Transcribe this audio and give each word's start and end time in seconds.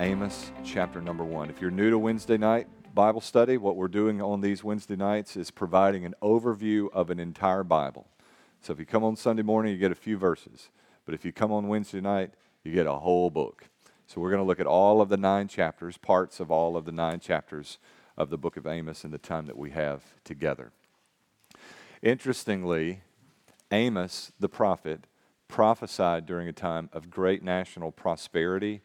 Amos 0.00 0.50
chapter 0.64 1.02
number 1.02 1.24
one. 1.24 1.50
If 1.50 1.60
you're 1.60 1.70
new 1.70 1.90
to 1.90 1.98
Wednesday 1.98 2.38
night 2.38 2.66
Bible 2.94 3.20
study, 3.20 3.58
what 3.58 3.76
we're 3.76 3.86
doing 3.86 4.22
on 4.22 4.40
these 4.40 4.64
Wednesday 4.64 4.96
nights 4.96 5.36
is 5.36 5.50
providing 5.50 6.06
an 6.06 6.14
overview 6.22 6.90
of 6.94 7.10
an 7.10 7.20
entire 7.20 7.62
Bible. 7.62 8.06
So 8.62 8.72
if 8.72 8.78
you 8.78 8.86
come 8.86 9.04
on 9.04 9.14
Sunday 9.14 9.42
morning, 9.42 9.72
you 9.72 9.78
get 9.78 9.92
a 9.92 9.94
few 9.94 10.16
verses. 10.16 10.70
But 11.04 11.14
if 11.14 11.26
you 11.26 11.32
come 11.32 11.52
on 11.52 11.68
Wednesday 11.68 12.00
night, 12.00 12.30
you 12.64 12.72
get 12.72 12.86
a 12.86 12.94
whole 12.94 13.28
book. 13.28 13.66
So 14.06 14.22
we're 14.22 14.30
going 14.30 14.40
to 14.40 14.46
look 14.46 14.58
at 14.58 14.66
all 14.66 15.02
of 15.02 15.10
the 15.10 15.18
nine 15.18 15.48
chapters, 15.48 15.98
parts 15.98 16.40
of 16.40 16.50
all 16.50 16.78
of 16.78 16.86
the 16.86 16.92
nine 16.92 17.20
chapters 17.20 17.76
of 18.16 18.30
the 18.30 18.38
book 18.38 18.56
of 18.56 18.66
Amos 18.66 19.04
in 19.04 19.10
the 19.10 19.18
time 19.18 19.44
that 19.44 19.58
we 19.58 19.68
have 19.72 20.02
together. 20.24 20.72
Interestingly, 22.00 23.02
Amos, 23.70 24.32
the 24.40 24.48
prophet, 24.48 25.06
prophesied 25.46 26.24
during 26.24 26.48
a 26.48 26.54
time 26.54 26.88
of 26.90 27.10
great 27.10 27.42
national 27.42 27.92
prosperity 27.92 28.80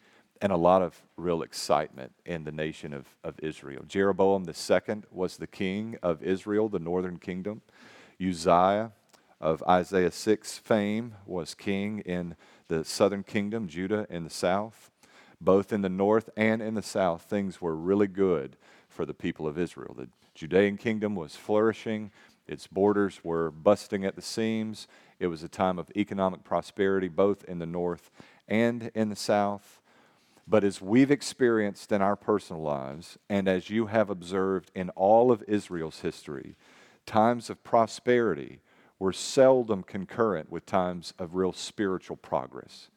and 0.45 0.53
a 0.53 0.57
lot 0.57 0.83
of 0.83 1.01
real 1.17 1.41
excitement 1.41 2.13
in 2.23 2.43
the 2.43 2.51
nation 2.51 2.93
of, 2.93 3.07
of 3.23 3.33
Israel. 3.39 3.83
Jeroboam 3.87 4.45
II 4.47 5.01
was 5.09 5.37
the 5.37 5.47
king 5.47 5.97
of 6.03 6.21
Israel, 6.21 6.69
the 6.69 6.77
northern 6.77 7.17
kingdom. 7.17 7.63
Uzziah 8.21 8.91
of 9.41 9.63
Isaiah 9.67 10.11
6 10.11 10.57
fame 10.59 11.15
was 11.25 11.55
king 11.55 11.97
in 12.01 12.35
the 12.67 12.85
southern 12.85 13.23
kingdom, 13.23 13.67
Judah 13.67 14.05
in 14.07 14.23
the 14.23 14.29
south. 14.29 14.91
Both 15.41 15.73
in 15.73 15.81
the 15.81 15.89
north 15.89 16.29
and 16.37 16.61
in 16.61 16.75
the 16.75 16.83
south, 16.83 17.23
things 17.23 17.59
were 17.59 17.75
really 17.75 18.05
good 18.05 18.55
for 18.87 19.03
the 19.03 19.15
people 19.15 19.47
of 19.47 19.57
Israel. 19.57 19.95
The 19.97 20.09
Judean 20.35 20.77
kingdom 20.77 21.15
was 21.15 21.35
flourishing, 21.35 22.11
its 22.47 22.67
borders 22.67 23.21
were 23.23 23.49
busting 23.49 24.05
at 24.05 24.15
the 24.15 24.21
seams. 24.21 24.87
It 25.19 25.25
was 25.25 25.41
a 25.41 25.49
time 25.49 25.79
of 25.79 25.89
economic 25.97 26.43
prosperity, 26.43 27.07
both 27.07 27.43
in 27.45 27.57
the 27.57 27.65
north 27.65 28.11
and 28.47 28.91
in 28.93 29.09
the 29.09 29.15
south. 29.15 29.81
But 30.47 30.63
as 30.63 30.81
we've 30.81 31.11
experienced 31.11 31.91
in 31.91 32.01
our 32.01 32.15
personal 32.15 32.61
lives, 32.61 33.17
and 33.29 33.47
as 33.47 33.69
you 33.69 33.87
have 33.87 34.09
observed 34.09 34.71
in 34.75 34.89
all 34.91 35.31
of 35.31 35.43
Israel's 35.47 36.01
history, 36.01 36.55
times 37.05 37.49
of 37.49 37.63
prosperity 37.63 38.61
were 38.99 39.13
seldom 39.13 39.83
concurrent 39.83 40.51
with 40.51 40.65
times 40.65 41.13
of 41.17 41.35
real 41.35 41.51
spiritual 41.51 42.15
progress. 42.15 42.89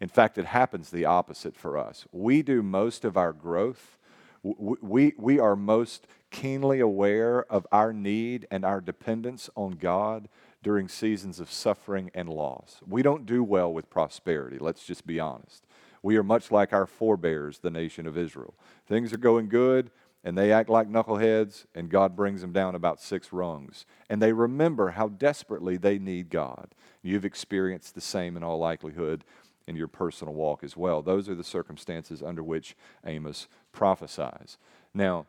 In 0.00 0.08
fact, 0.08 0.36
it 0.36 0.46
happens 0.46 0.90
the 0.90 1.04
opposite 1.04 1.56
for 1.56 1.78
us. 1.78 2.06
We 2.12 2.42
do 2.42 2.62
most 2.62 3.04
of 3.04 3.16
our 3.16 3.32
growth, 3.32 3.96
we, 4.42 5.12
we 5.16 5.40
are 5.40 5.56
most 5.56 6.06
keenly 6.30 6.80
aware 6.80 7.44
of 7.50 7.66
our 7.72 7.92
need 7.92 8.46
and 8.50 8.64
our 8.64 8.80
dependence 8.80 9.48
on 9.56 9.72
God 9.72 10.28
during 10.62 10.88
seasons 10.88 11.40
of 11.40 11.50
suffering 11.50 12.10
and 12.14 12.28
loss. 12.28 12.80
We 12.86 13.02
don't 13.02 13.26
do 13.26 13.42
well 13.42 13.72
with 13.72 13.90
prosperity, 13.90 14.58
let's 14.58 14.84
just 14.84 15.06
be 15.06 15.18
honest. 15.18 15.65
We 16.06 16.16
are 16.18 16.22
much 16.22 16.52
like 16.52 16.72
our 16.72 16.86
forebears, 16.86 17.58
the 17.58 17.70
nation 17.72 18.06
of 18.06 18.16
Israel. 18.16 18.54
Things 18.86 19.12
are 19.12 19.16
going 19.16 19.48
good, 19.48 19.90
and 20.22 20.38
they 20.38 20.52
act 20.52 20.70
like 20.70 20.88
knuckleheads, 20.88 21.66
and 21.74 21.90
God 21.90 22.14
brings 22.14 22.42
them 22.42 22.52
down 22.52 22.76
about 22.76 23.02
six 23.02 23.32
rungs. 23.32 23.86
And 24.08 24.22
they 24.22 24.32
remember 24.32 24.90
how 24.90 25.08
desperately 25.08 25.76
they 25.76 25.98
need 25.98 26.30
God. 26.30 26.68
You've 27.02 27.24
experienced 27.24 27.96
the 27.96 28.00
same 28.00 28.36
in 28.36 28.44
all 28.44 28.56
likelihood 28.56 29.24
in 29.66 29.74
your 29.74 29.88
personal 29.88 30.32
walk 30.32 30.62
as 30.62 30.76
well. 30.76 31.02
Those 31.02 31.28
are 31.28 31.34
the 31.34 31.42
circumstances 31.42 32.22
under 32.22 32.44
which 32.44 32.76
Amos 33.04 33.48
prophesies. 33.72 34.58
Now, 34.94 35.26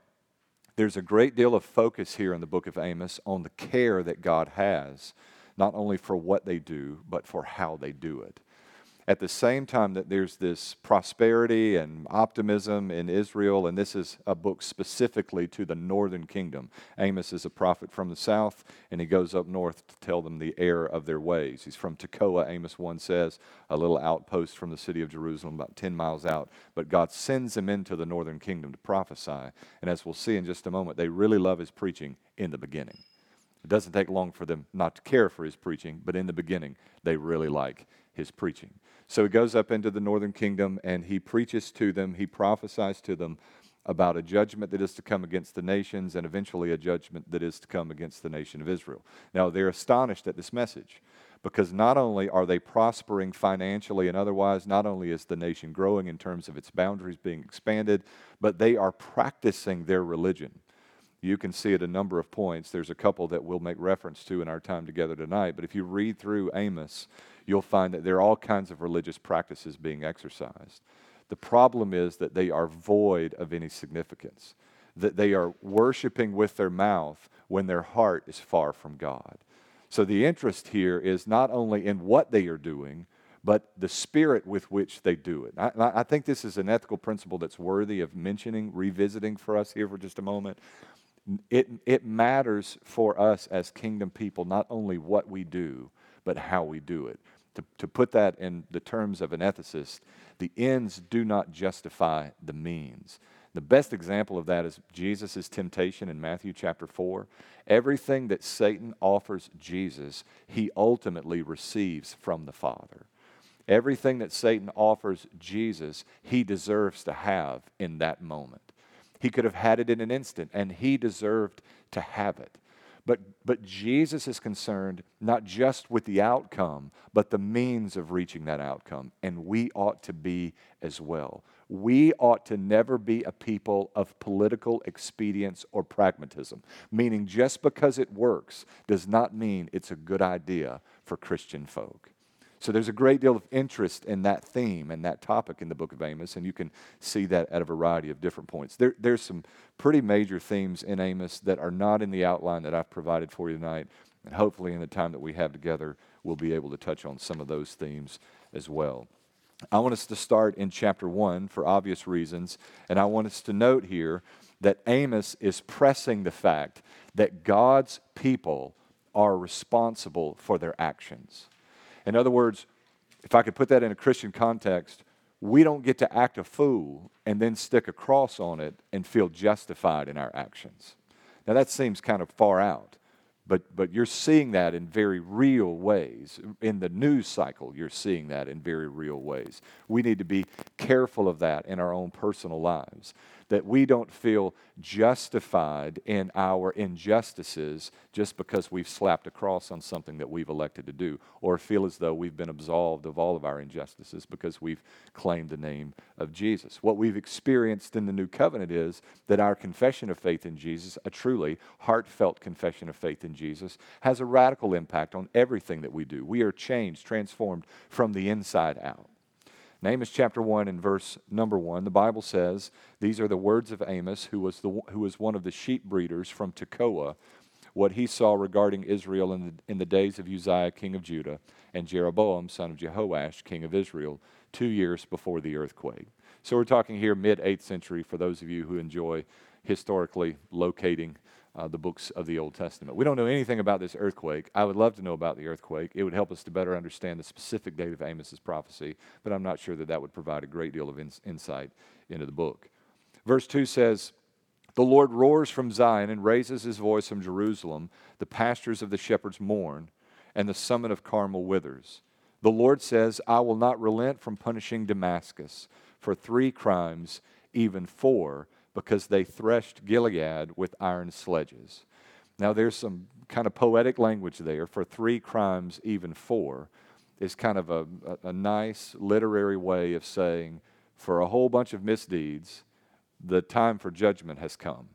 there's 0.75 0.95
a 0.95 1.02
great 1.02 1.36
deal 1.36 1.55
of 1.55 1.66
focus 1.66 2.17
here 2.17 2.36
in 2.36 2.39
the 2.39 2.45
book 2.45 2.67
of 2.67 2.78
Amos 2.78 3.20
on 3.25 3.42
the 3.42 3.50
care 3.50 4.03
that 4.03 4.22
God 4.22 4.50
has, 4.50 5.16
not 5.58 5.73
only 5.73 5.98
for 5.98 6.16
what 6.16 6.45
they 6.45 6.59
do, 6.59 7.00
but 7.09 7.25
for 7.25 7.45
how 7.45 7.78
they 7.78 7.94
do 7.94 8.22
it 8.22 8.42
at 9.08 9.19
the 9.22 9.27
same 9.30 9.66
time 9.66 9.94
that 9.94 10.09
there's 10.09 10.36
this 10.36 10.73
prosperity 10.83 11.77
and 11.77 12.05
optimism 12.09 12.92
in 12.92 13.09
Israel, 13.09 13.65
and 13.65 13.77
this 13.77 13.95
is 13.95 14.17
a 14.27 14.36
book 14.36 14.61
specifically 14.61 15.48
to 15.48 15.64
the 15.64 15.76
northern 15.76 16.27
kingdom. 16.27 16.70
Amos 16.98 17.31
is 17.31 17.45
a 17.45 17.49
prophet 17.49 17.89
from 17.89 18.09
the 18.09 18.17
south, 18.17 18.65
and 18.92 18.99
he 18.99 19.08
goes 19.08 19.33
up 19.33 19.48
north 19.48 19.87
to 19.87 19.95
tell 20.02 20.21
them 20.21 20.39
the 20.39 20.54
error 20.58 20.86
of 20.86 21.05
their 21.05 21.21
ways. 21.21 21.64
He's 21.64 21.76
from 21.76 21.95
Tekoa, 21.95 22.49
Amos 22.49 22.77
1 22.77 22.99
says, 22.99 23.39
a 23.70 23.77
little 23.77 23.98
outpost 23.98 24.58
from 24.58 24.71
the 24.71 24.77
city 24.77 25.02
of 25.02 25.10
Jerusalem, 25.10 25.55
about 25.55 25.77
10 25.77 25.95
miles 25.95 26.26
out. 26.26 26.49
But 26.76 26.89
God 26.89 27.14
sends 27.14 27.55
him 27.55 27.70
into 27.70 27.95
the 27.95 28.05
northern 28.05 28.39
kingdom 28.39 28.73
to 28.73 28.77
prophesy. 28.80 29.52
And 29.81 29.89
as 29.89 30.05
we'll 30.05 30.15
see 30.15 30.36
in 30.36 30.45
just 30.45 30.67
a 30.67 30.71
moment, 30.71 30.98
they 30.98 31.08
really 31.08 31.37
love 31.37 31.60
his 31.60 31.71
preaching 31.71 32.17
in 32.37 32.52
the 32.52 32.58
beginning. 32.58 33.04
It 33.64 33.70
doesn't 33.70 33.93
take 33.93 34.10
long 34.10 34.33
for 34.33 34.45
them 34.45 34.65
not 34.73 34.95
to 34.95 35.02
care 35.04 35.30
for 35.30 35.45
his 35.45 35.55
preaching, 35.55 36.02
but 36.04 36.15
in 36.15 36.27
the 36.27 36.33
beginning, 36.33 36.76
they 37.04 37.15
really 37.15 37.49
like 37.49 37.87
his 38.14 38.31
preaching. 38.31 38.73
So 39.07 39.23
he 39.23 39.29
goes 39.29 39.55
up 39.55 39.71
into 39.71 39.89
the 39.89 39.99
northern 39.99 40.33
kingdom 40.33 40.79
and 40.83 41.05
he 41.05 41.19
preaches 41.19 41.71
to 41.71 41.93
them, 41.93 42.15
he 42.15 42.27
prophesies 42.27 43.01
to 43.01 43.15
them 43.15 43.37
about 43.85 44.17
a 44.17 44.21
judgment 44.21 44.69
that 44.71 44.81
is 44.81 44.93
to 44.95 45.01
come 45.01 45.23
against 45.23 45.55
the 45.55 45.61
nations 45.61 46.15
and 46.15 46.25
eventually 46.25 46.71
a 46.71 46.77
judgment 46.77 47.31
that 47.31 47.41
is 47.41 47.57
to 47.61 47.67
come 47.67 47.89
against 47.89 48.21
the 48.21 48.29
nation 48.29 48.61
of 48.61 48.67
Israel. 48.67 49.05
Now, 49.33 49.49
they're 49.49 49.69
astonished 49.69 50.27
at 50.27 50.35
this 50.35 50.51
message 50.51 51.01
because 51.41 51.71
not 51.71 51.97
only 51.97 52.29
are 52.29 52.45
they 52.45 52.59
prospering 52.59 53.31
financially 53.31 54.09
and 54.09 54.17
otherwise, 54.17 54.67
not 54.67 54.85
only 54.85 55.11
is 55.11 55.25
the 55.25 55.37
nation 55.37 55.71
growing 55.71 56.07
in 56.07 56.17
terms 56.17 56.49
of 56.49 56.57
its 56.57 56.69
boundaries 56.69 57.15
being 57.15 57.39
expanded, 57.39 58.03
but 58.41 58.59
they 58.59 58.75
are 58.75 58.91
practicing 58.91 59.85
their 59.85 60.03
religion. 60.03 60.59
You 61.22 61.38
can 61.38 61.52
see 61.52 61.73
at 61.73 61.82
a 61.82 61.88
number 61.88 62.20
of 62.20 62.30
points. 62.30 62.70
There's 62.70 62.89
a 62.89 62.95
couple 62.95 63.28
that 63.30 63.44
we'll 63.44 63.60
make 63.60 63.78
reference 63.80 64.23
to 64.26 64.42
in 64.42 64.48
our 64.48 64.60
time 64.60 64.86
together 64.86 65.16
tonight. 65.16 65.55
But 65.55 65.66
if 65.66 65.73
you 65.73 65.83
read 65.83 66.20
through 66.20 66.52
Amos, 66.54 67.08
you'll 67.45 67.61
find 67.61 67.94
that 67.94 68.04
there 68.04 68.17
are 68.17 68.22
all 68.22 68.36
kinds 68.36 68.70
of 68.70 68.82
religious 68.82 69.17
practices 69.17 69.78
being 69.78 70.04
exercised. 70.04 70.82
The 71.30 71.36
problem 71.36 71.94
is 71.94 72.17
that 72.17 72.36
they 72.36 72.50
are 72.50 72.67
void 72.67 73.33
of 73.36 73.52
any 73.52 73.70
significance, 73.70 74.54
that 74.95 75.17
they 75.17 75.33
are 75.33 75.54
worshiping 75.61 76.33
with 76.33 76.55
their 76.55 76.70
mouth 76.70 77.30
when 77.48 77.67
their 77.67 77.82
heart 77.82 78.23
is 78.28 78.39
far 78.39 78.72
from 78.72 78.95
God. 78.95 79.38
So 79.89 80.05
the 80.05 80.26
interest 80.26 80.70
here 80.70 80.99
is 80.99 81.28
not 81.28 81.49
only 81.52 81.86
in 81.86 82.05
what 82.05 82.32
they 82.32 82.48
are 82.48 82.58
doing, 82.58 83.08
but 83.44 83.72
the 83.78 83.88
spirit 83.88 84.45
with 84.45 84.70
which 84.70 85.02
they 85.04 85.16
do 85.16 85.45
it. 85.45 85.54
I, 85.58 85.72
I, 85.78 86.04
think 86.04 86.26
this 86.26 86.44
is 86.44 86.58
an 86.58 86.67
ethical 86.67 86.98
principle 86.98 87.38
that's 87.38 87.58
worthy 87.58 88.02
of 88.02 88.14
mentioning, 88.14 88.72
revisiting 88.73 89.38
for 89.38 89.55
us 89.55 89.72
here 89.72 89.88
for 89.88 89.98
just 89.98 90.20
a 90.20 90.22
moment. 90.22 90.60
It, 91.49 91.70
it 91.86 92.05
matters 92.05 92.77
for 92.83 93.20
us 93.20 93.48
as 93.48 93.71
kingdom 93.71 94.10
people 94.10 94.45
not 94.45 94.65
only 94.70 94.98
what 94.98 95.30
we 95.30 95.43
do, 95.43 95.92
but 96.23 96.38
how 96.38 96.64
we 96.64 96.80
do 96.80 97.08
it 97.08 97.20
to, 97.58 97.64
to 97.80 97.88
put 97.88 98.11
that 98.11 98.38
in 98.38 98.65
the 98.70 98.80
terms 98.80 99.20
of 99.20 99.33
an 99.33 99.39
ethicist, 99.39 100.02
the 100.37 100.52
ends 100.55 101.02
do 101.10 101.26
not 101.26 101.52
justify 101.52 102.30
the 102.42 102.54
means. 102.54 103.20
The 103.55 103.61
best 103.61 103.93
example 103.93 104.37
of 104.37 104.45
that 104.45 104.64
is 104.64 104.80
Jesus' 104.93 105.49
temptation 105.49 106.08
in 106.08 106.21
Matthew 106.21 106.54
chapter 106.54 106.86
4. 106.86 107.26
Everything 107.66 108.27
that 108.27 108.43
Satan 108.43 108.93
offers 109.02 109.49
Jesus, 109.60 110.23
he 110.45 110.70
ultimately 110.77 111.42
receives 111.42 112.14
from 112.14 112.45
the 112.45 112.52
Father. 112.52 113.08
Everything 113.67 114.20
that 114.20 114.32
Satan 114.32 114.70
offers 114.76 115.26
Jesus, 115.39 116.05
he 116.21 116.43
deserves 116.43 117.04
to 117.05 117.14
have 117.14 117.64
in 117.80 117.98
that 117.98 118.21
moment. 118.21 118.67
He 119.20 119.30
could 119.30 119.45
have 119.45 119.55
had 119.55 119.80
it 119.80 119.89
in 119.89 120.02
an 120.02 120.11
instant, 120.11 120.52
and 120.54 120.72
he 120.72 120.98
deserved 120.98 121.61
to 121.92 122.02
have 122.02 122.39
it. 122.39 122.58
But, 123.08 123.22
but 123.45 123.61
Jesus 123.61 124.28
is 124.28 124.42
concerned 124.42 125.02
not 125.22 125.45
just 125.45 125.89
with 125.89 126.04
the 126.04 126.22
outcome, 126.22 126.92
but 127.14 127.30
the 127.30 127.38
means 127.38 127.95
of 127.95 128.12
reaching 128.12 128.44
that 128.45 128.60
outcome. 128.60 129.13
And 129.24 129.45
we 129.45 129.72
ought 129.74 130.04
to 130.04 130.13
be 130.13 130.54
as 130.81 131.00
well. 131.00 131.45
We 131.69 132.12
ought 132.19 132.45
to 132.48 132.57
never 132.57 132.98
be 132.98 133.24
a 133.24 133.31
people 133.31 133.92
of 133.95 134.19
political 134.19 134.83
expedience 134.86 135.66
or 135.72 135.84
pragmatism, 135.84 136.63
meaning 136.92 137.25
just 137.25 137.62
because 137.62 137.98
it 137.98 138.12
works 138.12 138.66
does 138.88 139.08
not 139.08 139.34
mean 139.34 139.70
it's 139.72 139.90
a 139.90 139.96
good 139.96 140.22
idea 140.22 140.81
for 141.06 141.16
Christian 141.16 141.66
folk. 141.66 142.10
So 142.59 142.71
there's 142.71 142.89
a 142.89 142.94
great 142.94 143.21
deal 143.21 143.36
of 143.36 143.44
interest 143.51 144.06
in 144.06 144.24
that 144.24 144.44
theme 144.44 144.89
and 144.89 145.06
that 145.06 145.21
topic 145.21 145.62
in 145.62 145.69
the 145.69 145.75
book 145.75 145.94
of 145.94 146.01
Amos, 146.01 146.36
and 146.36 146.45
you 146.45 146.54
can 146.54 146.71
see 147.00 147.25
that 147.27 147.50
at 147.51 147.62
a 147.62 147.65
variety 147.65 148.09
of 148.09 148.19
different 148.19 148.50
points. 148.50 148.75
There, 148.75 148.95
there's 149.00 149.21
some 149.21 149.44
pretty 149.77 150.01
major 150.01 150.39
themes 150.39 150.81
in 150.81 151.00
Amos 151.00 151.39
that 151.42 151.59
are 151.59 151.71
not 151.71 152.01
in 152.01 152.09
the 152.09 152.25
outline 152.25 152.63
that 152.63 152.74
I've 152.74 152.89
provided 152.89 153.31
for 153.31 153.50
you 153.50 153.57
tonight, 153.57 153.88
and 154.25 154.33
hopefully 154.33 154.74
in 154.74 154.80
the 154.80 154.88
time 154.88 155.12
that 155.12 155.19
we 155.19 155.33
have 155.33 155.51
together, 155.51 155.98
we'll 156.24 156.36
be 156.36 156.54
able 156.54 156.71
to 156.71 156.77
touch 156.77 157.06
on 157.06 157.19
some 157.19 157.39
of 157.39 157.48
those 157.48 157.75
themes 157.75 158.19
as 158.54 158.68
well. 158.68 159.07
I 159.71 159.80
want 159.80 159.94
us 159.94 160.06
to 160.07 160.15
start 160.15 160.56
in 160.56 160.69
chapter 160.69 161.07
1 161.07 161.48
for 161.48 161.65
obvious 161.65 162.07
reasons, 162.07 162.57
and 162.89 163.00
I 163.00 163.06
want 163.06 163.27
us 163.27 163.42
to 163.42 163.53
note 163.53 163.86
here 163.86 164.24
that 164.62 164.80
Amos 164.88 165.36
is 165.39 165.62
pressing 165.62 166.24
the 166.24 166.31
fact 166.31 166.81
that 167.15 167.44
God's 167.44 168.00
people 168.15 168.75
are 169.15 169.38
responsible 169.38 170.36
for 170.39 170.57
their 170.57 170.80
actions. 170.80 171.48
In 172.07 172.15
other 172.15 172.31
words, 172.31 172.65
if 173.24 173.36
I 173.36 173.44
could 173.44 173.54
put 173.54 173.68
that 173.69 173.83
in 173.83 173.92
a 173.92 173.95
Christian 173.95 174.31
context, 174.31 175.04
we 175.42 175.63
don't 175.63 175.83
get 175.83 175.98
to 176.00 176.18
act 176.18 176.38
a 176.38 176.44
fool 176.44 177.12
and 177.25 177.39
then 177.39 177.56
stick 177.56 177.88
a 177.88 177.94
cross 177.94 178.39
on 178.39 178.59
it 178.62 178.75
and 178.94 179.06
feel 179.06 179.27
justified 179.27 180.07
in 180.07 180.18
our 180.18 180.31
actions. 180.33 180.95
Now, 181.45 181.54
that 181.54 181.69
seems 181.69 182.00
kind 182.00 182.21
of 182.21 182.30
far 182.30 182.62
out, 182.62 182.95
But, 183.48 183.75
but 183.75 183.94
you're 183.94 184.06
seeing 184.06 184.51
that 184.51 184.74
in 184.74 184.88
very 184.88 185.19
real 185.19 185.75
ways. 185.75 186.39
In 186.62 186.80
the 186.80 186.89
news 186.89 187.27
cycle, 187.27 187.74
you're 187.75 187.89
seeing 187.89 188.27
that 188.27 188.48
in 188.48 188.60
very 188.60 188.89
real 188.89 189.21
ways. 189.21 189.62
We 189.88 190.01
need 190.01 190.19
to 190.19 190.25
be 190.25 190.45
careful 190.77 191.30
of 191.30 191.39
that 191.39 191.65
in 191.65 191.80
our 191.80 191.94
own 191.94 192.12
personal 192.12 192.60
lives 192.60 193.13
that 193.50 193.66
we 193.66 193.86
don't 193.86 194.12
feel 194.12 194.54
justified 194.80 196.00
in 196.06 196.32
our 196.36 196.72
injustices 196.72 197.92
just 198.12 198.38
because 198.38 198.72
we've 198.72 198.88
slapped 198.88 199.28
a 199.28 199.32
cross 199.32 199.72
on 199.72 199.82
something 199.82 200.18
that 200.18 200.30
we've 200.30 200.50
elected 200.50 200.86
to 200.86 200.94
do, 200.94 201.20
or 201.42 201.58
feel 201.58 201.86
as 201.86 201.98
though 201.98 202.14
we've 202.14 202.38
been 202.38 202.50
absolved 202.50 203.06
of 203.06 203.18
all 203.18 203.36
of 203.36 203.46
our 203.46 203.60
injustices 203.60 204.26
because 204.26 204.62
we've 204.62 204.84
claimed 205.14 205.50
the 205.50 205.58
name 205.58 205.94
of 206.18 206.32
Jesus. 206.34 206.84
What 206.84 206.98
we've 206.98 207.18
experienced 207.18 207.96
in 207.96 208.06
the 208.06 208.14
new 208.14 208.28
covenant 208.28 208.72
is 208.72 209.02
that 209.28 209.40
our 209.40 209.56
confession 209.56 210.10
of 210.10 210.20
faith 210.20 210.46
in 210.46 210.58
Jesus, 210.58 210.98
a 211.06 211.10
truly 211.10 211.58
heartfelt 211.80 212.40
confession 212.40 212.90
of 212.90 212.96
faith 212.96 213.24
in 213.24 213.34
Jesus, 213.34 213.78
has 214.02 214.20
a 214.20 214.26
radical 214.26 214.74
impact 214.74 215.16
on 215.16 215.30
everything 215.34 215.82
that 215.82 215.94
we 215.94 216.06
do. 216.06 216.26
We 216.26 216.42
are 216.42 216.52
changed, 216.52 217.06
transformed 217.06 217.66
from 217.90 218.14
the 218.14 218.30
inside 218.30 218.78
out. 218.80 219.08
Amos 219.85 220.09
chapter 220.09 220.41
1 220.41 220.68
and 220.68 220.81
verse 220.81 221.19
number 221.29 221.57
1, 221.57 221.83
the 221.83 221.91
Bible 221.91 222.24
says, 222.24 222.71
These 223.00 223.19
are 223.19 223.27
the 223.27 223.38
words 223.38 223.71
of 223.71 223.83
Amos, 223.85 224.25
who 224.25 224.39
was, 224.39 224.59
the, 224.59 224.81
who 224.89 225.00
was 225.00 225.19
one 225.19 225.35
of 225.35 225.44
the 225.44 225.51
sheep 225.51 225.83
breeders 225.83 226.29
from 226.29 226.51
Tekoa, 226.51 227.15
what 227.74 227.91
he 227.91 228.07
saw 228.07 228.33
regarding 228.33 228.83
Israel 228.83 229.31
in 229.33 229.45
the, 229.45 229.53
in 229.68 229.77
the 229.77 229.85
days 229.85 230.18
of 230.18 230.27
Uzziah, 230.27 230.71
king 230.71 230.95
of 230.95 231.03
Judah, 231.03 231.39
and 231.75 231.88
Jeroboam, 231.88 232.50
son 232.50 232.71
of 232.71 232.77
Jehoash, 232.77 233.44
king 233.44 233.63
of 233.63 233.75
Israel, 233.75 234.19
two 234.51 234.65
years 234.65 235.06
before 235.06 235.41
the 235.41 235.56
earthquake. 235.56 236.07
So 236.41 236.56
we're 236.56 236.63
talking 236.63 237.00
here 237.00 237.13
mid 237.13 237.39
8th 237.39 237.62
century 237.62 238.01
for 238.01 238.18
those 238.18 238.41
of 238.41 238.50
you 238.50 238.65
who 238.65 238.77
enjoy 238.77 239.25
historically 239.63 240.38
locating 240.50 241.18
uh, 241.57 241.68
the 241.68 241.77
books 241.77 242.12
of 242.12 242.27
the 242.27 242.38
Old 242.38 242.54
Testament. 242.54 242.95
We 242.95 243.04
don't 243.04 243.18
know 243.18 243.25
anything 243.25 243.59
about 243.59 243.80
this 243.80 243.95
earthquake. 243.98 244.50
I 244.54 244.63
would 244.63 244.75
love 244.75 244.95
to 244.95 245.01
know 245.01 245.13
about 245.13 245.38
the 245.38 245.48
earthquake. 245.48 245.92
It 245.95 246.04
would 246.04 246.13
help 246.13 246.31
us 246.31 246.44
to 246.44 246.51
better 246.51 246.77
understand 246.77 247.19
the 247.19 247.24
specific 247.24 247.75
date 247.75 247.94
of 247.94 248.01
Amos's 248.01 248.39
prophecy, 248.39 248.95
but 249.24 249.33
I'm 249.33 249.44
not 249.44 249.59
sure 249.59 249.75
that 249.75 249.88
that 249.88 250.01
would 250.01 250.13
provide 250.13 250.44
a 250.44 250.48
great 250.48 250.71
deal 250.71 250.88
of 250.88 251.00
in- 251.00 251.12
insight 251.25 251.71
into 252.09 252.27
the 252.27 252.31
book. 252.31 252.69
Verse 253.25 253.48
2 253.48 253.65
says, 253.65 254.13
The 254.75 254.83
Lord 254.83 255.12
roars 255.12 255.50
from 255.50 255.71
Zion 255.71 256.12
and 256.12 256.24
raises 256.24 256.62
his 256.62 256.77
voice 256.77 257.07
from 257.07 257.21
Jerusalem. 257.21 257.89
The 258.19 258.27
pastures 258.27 258.83
of 258.83 258.92
the 258.92 258.98
shepherds 258.98 259.39
mourn, 259.39 259.89
and 260.36 260.48
the 260.48 260.53
summit 260.53 260.92
of 260.92 261.03
Carmel 261.03 261.45
withers. 261.45 262.01
The 262.44 262.51
Lord 262.51 262.83
says, 262.83 263.19
I 263.27 263.39
will 263.39 263.56
not 263.56 263.81
relent 263.81 264.21
from 264.21 264.38
punishing 264.38 264.86
Damascus 264.86 265.68
for 266.00 266.13
three 266.13 266.51
crimes, 266.51 267.21
even 267.51 267.88
four 267.88 268.48
because 268.77 269.07
they 269.07 269.24
threshed 269.24 269.85
Gilead 269.85 270.51
with 270.56 270.75
iron 270.79 271.09
sledges. 271.09 271.83
Now, 272.38 272.53
there's 272.53 272.75
some 272.75 273.07
kind 273.27 273.47
of 273.47 273.56
poetic 273.56 273.97
language 273.97 274.38
there 274.38 274.68
for 274.68 274.83
three 274.83 275.19
crimes, 275.19 275.81
even 275.83 276.13
four, 276.13 276.69
is 277.19 277.33
kind 277.33 277.57
of 277.57 277.71
a, 277.71 277.88
a, 278.06 278.27
a 278.27 278.33
nice 278.33 278.95
literary 279.00 279.57
way 279.57 279.95
of 279.95 280.06
saying 280.06 280.62
for 280.95 281.19
a 281.19 281.27
whole 281.27 281.50
bunch 281.50 281.74
of 281.74 281.83
misdeeds, 281.83 282.63
the 283.19 283.41
time 283.41 283.79
for 283.79 283.89
judgment 283.89 284.38
has 284.38 284.56
come. 284.56 284.89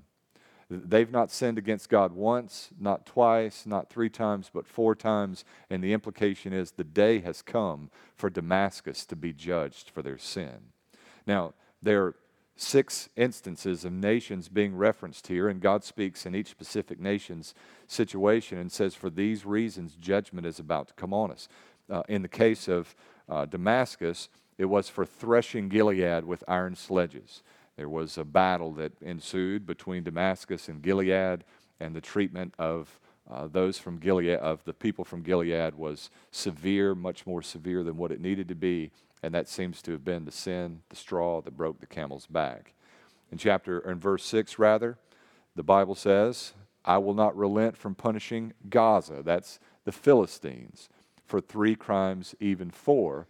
They've 0.70 1.10
not 1.10 1.32
sinned 1.32 1.58
against 1.58 1.88
God 1.88 2.12
once, 2.12 2.68
not 2.78 3.04
twice, 3.04 3.66
not 3.66 3.90
three 3.90 4.08
times, 4.08 4.48
but 4.54 4.64
four 4.64 4.94
times. 4.94 5.44
And 5.68 5.82
the 5.82 5.92
implication 5.92 6.52
is 6.52 6.70
the 6.70 6.84
day 6.84 7.18
has 7.22 7.42
come 7.42 7.90
for 8.14 8.30
Damascus 8.30 9.04
to 9.06 9.16
be 9.16 9.32
judged 9.32 9.90
for 9.90 10.02
their 10.02 10.18
sin. 10.18 10.70
Now, 11.26 11.54
there 11.82 12.14
six 12.62 13.08
instances 13.16 13.84
of 13.84 13.92
nations 13.92 14.48
being 14.48 14.76
referenced 14.76 15.26
here, 15.26 15.48
and 15.48 15.60
God 15.60 15.84
speaks 15.84 16.24
in 16.24 16.34
each 16.34 16.48
specific 16.48 17.00
nation's 17.00 17.54
situation 17.86 18.58
and 18.58 18.70
says, 18.70 18.94
For 18.94 19.10
these 19.10 19.44
reasons, 19.44 19.96
judgment 19.96 20.46
is 20.46 20.58
about 20.58 20.88
to 20.88 20.94
come 20.94 21.12
on 21.12 21.30
us. 21.30 21.48
Uh, 21.90 22.02
in 22.08 22.22
the 22.22 22.28
case 22.28 22.68
of 22.68 22.94
uh, 23.28 23.44
Damascus, 23.46 24.28
it 24.58 24.66
was 24.66 24.88
for 24.88 25.04
threshing 25.04 25.68
Gilead 25.68 26.24
with 26.24 26.44
iron 26.46 26.76
sledges. 26.76 27.42
There 27.76 27.88
was 27.88 28.16
a 28.16 28.24
battle 28.24 28.72
that 28.74 28.92
ensued 29.02 29.66
between 29.66 30.04
Damascus 30.04 30.68
and 30.68 30.82
Gilead, 30.82 31.44
and 31.80 31.96
the 31.96 32.00
treatment 32.00 32.54
of 32.58 33.00
uh, 33.30 33.46
those 33.46 33.78
from 33.78 33.98
Gilead, 33.98 34.38
of 34.38 34.64
the 34.64 34.74
people 34.74 35.04
from 35.04 35.22
Gilead, 35.22 35.74
was 35.74 36.10
severe, 36.30 36.94
much 36.94 37.26
more 37.26 37.42
severe 37.42 37.82
than 37.82 37.96
what 37.96 38.12
it 38.12 38.20
needed 38.20 38.48
to 38.48 38.54
be 38.54 38.90
and 39.22 39.34
that 39.34 39.48
seems 39.48 39.80
to 39.82 39.92
have 39.92 40.04
been 40.04 40.24
the 40.24 40.32
sin, 40.32 40.82
the 40.88 40.96
straw 40.96 41.40
that 41.40 41.56
broke 41.56 41.80
the 41.80 41.86
camel's 41.86 42.26
back. 42.26 42.74
In 43.30 43.38
chapter, 43.38 43.78
in 43.78 43.98
verse 43.98 44.24
6, 44.24 44.58
rather, 44.58 44.98
the 45.54 45.62
Bible 45.62 45.94
says, 45.94 46.54
I 46.84 46.98
will 46.98 47.14
not 47.14 47.36
relent 47.36 47.76
from 47.76 47.94
punishing 47.94 48.52
Gaza, 48.68 49.22
that's 49.24 49.60
the 49.84 49.92
Philistines, 49.92 50.88
for 51.24 51.40
three 51.40 51.76
crimes, 51.76 52.34
even 52.40 52.70
four. 52.70 53.26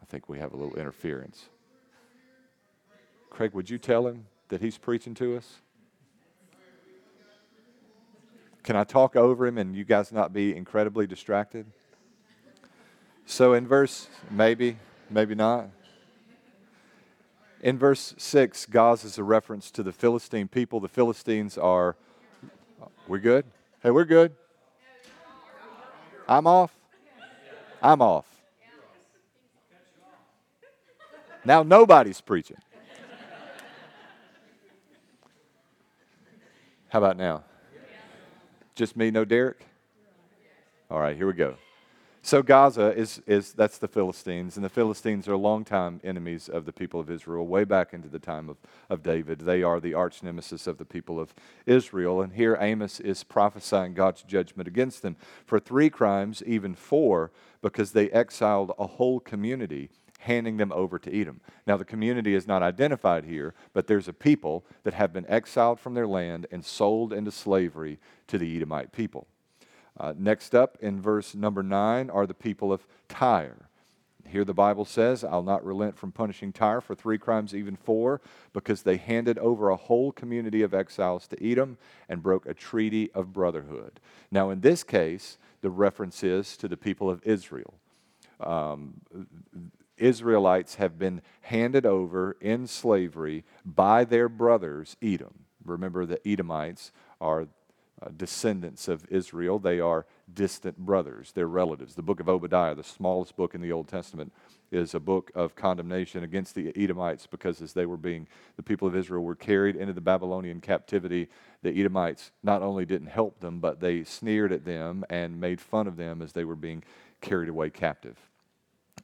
I 0.00 0.04
think 0.06 0.28
we 0.28 0.38
have 0.38 0.52
a 0.52 0.56
little 0.56 0.74
interference. 0.74 1.48
Craig, 3.30 3.52
would 3.54 3.70
you 3.70 3.78
tell 3.78 4.06
him 4.06 4.26
that 4.48 4.60
he's 4.60 4.78
preaching 4.78 5.14
to 5.14 5.36
us? 5.36 5.60
Can 8.62 8.76
I 8.76 8.84
talk 8.84 9.16
over 9.16 9.46
him 9.46 9.58
and 9.58 9.74
you 9.74 9.84
guys 9.84 10.12
not 10.12 10.32
be 10.32 10.54
incredibly 10.54 11.06
distracted? 11.06 11.66
So 13.26 13.54
in 13.54 13.66
verse, 13.66 14.08
maybe, 14.30 14.78
maybe 15.10 15.34
not. 15.34 15.68
In 17.60 17.78
verse 17.78 18.14
6, 18.18 18.66
Gaza 18.66 19.06
is 19.06 19.18
a 19.18 19.24
reference 19.24 19.70
to 19.70 19.82
the 19.82 19.92
Philistine 19.92 20.48
people. 20.48 20.80
The 20.80 20.88
Philistines 20.88 21.56
are, 21.56 21.96
we're 23.06 23.18
good? 23.18 23.44
Hey, 23.82 23.90
we're 23.90 24.04
good. 24.04 24.32
I'm 26.28 26.46
off. 26.46 26.74
I'm 27.80 28.02
off. 28.02 28.26
Now 31.44 31.62
nobody's 31.62 32.20
preaching. 32.20 32.58
How 36.88 36.98
about 36.98 37.16
now? 37.16 37.42
Just 38.74 38.96
me, 38.96 39.10
no 39.10 39.24
Derek? 39.24 39.66
All 40.90 41.00
right, 41.00 41.16
here 41.16 41.26
we 41.26 41.32
go. 41.32 41.56
So 42.24 42.40
Gaza 42.40 42.96
is, 42.96 43.20
is 43.26 43.52
that's 43.52 43.78
the 43.78 43.88
Philistines, 43.88 44.54
and 44.54 44.64
the 44.64 44.68
Philistines 44.68 45.26
are 45.26 45.36
longtime 45.36 46.00
enemies 46.04 46.48
of 46.48 46.66
the 46.66 46.72
people 46.72 47.00
of 47.00 47.10
Israel, 47.10 47.48
way 47.48 47.64
back 47.64 47.92
into 47.92 48.08
the 48.08 48.20
time 48.20 48.48
of, 48.48 48.58
of 48.88 49.02
David. 49.02 49.40
They 49.40 49.64
are 49.64 49.80
the 49.80 49.94
arch 49.94 50.22
nemesis 50.22 50.68
of 50.68 50.78
the 50.78 50.84
people 50.84 51.18
of 51.18 51.34
Israel. 51.66 52.22
And 52.22 52.34
here 52.34 52.56
Amos 52.60 53.00
is 53.00 53.24
prophesying 53.24 53.94
God's 53.94 54.22
judgment 54.22 54.68
against 54.68 55.02
them 55.02 55.16
for 55.44 55.58
three 55.58 55.90
crimes, 55.90 56.44
even 56.46 56.76
four, 56.76 57.32
because 57.60 57.90
they 57.90 58.08
exiled 58.10 58.70
a 58.78 58.86
whole 58.86 59.18
community, 59.18 59.90
handing 60.20 60.58
them 60.58 60.70
over 60.72 61.00
to 61.00 61.20
Edom. 61.20 61.40
Now, 61.66 61.76
the 61.76 61.84
community 61.84 62.36
is 62.36 62.46
not 62.46 62.62
identified 62.62 63.24
here, 63.24 63.52
but 63.72 63.88
there's 63.88 64.06
a 64.06 64.12
people 64.12 64.64
that 64.84 64.94
have 64.94 65.12
been 65.12 65.26
exiled 65.28 65.80
from 65.80 65.94
their 65.94 66.06
land 66.06 66.46
and 66.52 66.64
sold 66.64 67.12
into 67.12 67.32
slavery 67.32 67.98
to 68.28 68.38
the 68.38 68.54
Edomite 68.56 68.92
people. 68.92 69.26
Uh, 69.98 70.14
next 70.16 70.54
up 70.54 70.78
in 70.80 71.00
verse 71.00 71.34
number 71.34 71.62
9 71.62 72.10
are 72.10 72.26
the 72.26 72.34
people 72.34 72.72
of 72.72 72.86
Tyre. 73.08 73.68
Here 74.26 74.44
the 74.44 74.54
Bible 74.54 74.84
says, 74.84 75.24
I'll 75.24 75.42
not 75.42 75.64
relent 75.64 75.98
from 75.98 76.12
punishing 76.12 76.52
Tyre 76.52 76.80
for 76.80 76.94
three 76.94 77.18
crimes, 77.18 77.54
even 77.54 77.76
four, 77.76 78.20
because 78.52 78.82
they 78.82 78.96
handed 78.96 79.38
over 79.38 79.68
a 79.68 79.76
whole 79.76 80.12
community 80.12 80.62
of 80.62 80.72
exiles 80.72 81.26
to 81.28 81.50
Edom 81.50 81.76
and 82.08 82.22
broke 82.22 82.46
a 82.46 82.54
treaty 82.54 83.10
of 83.12 83.32
brotherhood. 83.32 84.00
Now, 84.30 84.50
in 84.50 84.60
this 84.60 84.84
case, 84.84 85.36
the 85.60 85.70
reference 85.70 86.22
is 86.22 86.56
to 86.58 86.68
the 86.68 86.76
people 86.76 87.10
of 87.10 87.22
Israel. 87.24 87.74
Um, 88.40 89.02
Israelites 89.98 90.76
have 90.76 90.98
been 90.98 91.20
handed 91.42 91.84
over 91.84 92.36
in 92.40 92.66
slavery 92.66 93.44
by 93.64 94.04
their 94.04 94.28
brothers, 94.28 94.96
Edom. 95.02 95.44
Remember, 95.64 96.06
the 96.06 96.26
Edomites 96.26 96.90
are 97.20 97.46
uh, 98.02 98.08
descendants 98.16 98.88
of 98.88 99.06
Israel. 99.10 99.58
They 99.58 99.80
are 99.80 100.06
distant 100.32 100.78
brothers, 100.78 101.32
they're 101.32 101.46
relatives. 101.46 101.94
The 101.94 102.02
book 102.02 102.20
of 102.20 102.28
Obadiah, 102.28 102.74
the 102.74 102.82
smallest 102.82 103.36
book 103.36 103.54
in 103.54 103.60
the 103.60 103.72
Old 103.72 103.88
Testament, 103.88 104.32
is 104.70 104.94
a 104.94 105.00
book 105.00 105.30
of 105.34 105.54
condemnation 105.54 106.24
against 106.24 106.54
the 106.54 106.72
Edomites 106.74 107.26
because 107.26 107.60
as 107.60 107.74
they 107.74 107.86
were 107.86 107.96
being, 107.96 108.26
the 108.56 108.62
people 108.62 108.88
of 108.88 108.96
Israel 108.96 109.22
were 109.22 109.34
carried 109.34 109.76
into 109.76 109.92
the 109.92 110.00
Babylonian 110.00 110.60
captivity, 110.60 111.28
the 111.62 111.78
Edomites 111.78 112.32
not 112.42 112.62
only 112.62 112.86
didn't 112.86 113.08
help 113.08 113.40
them, 113.40 113.60
but 113.60 113.80
they 113.80 114.02
sneered 114.04 114.52
at 114.52 114.64
them 114.64 115.04
and 115.10 115.40
made 115.40 115.60
fun 115.60 115.86
of 115.86 115.96
them 115.96 116.22
as 116.22 116.32
they 116.32 116.44
were 116.44 116.56
being 116.56 116.82
carried 117.20 117.48
away 117.48 117.70
captive. 117.70 118.16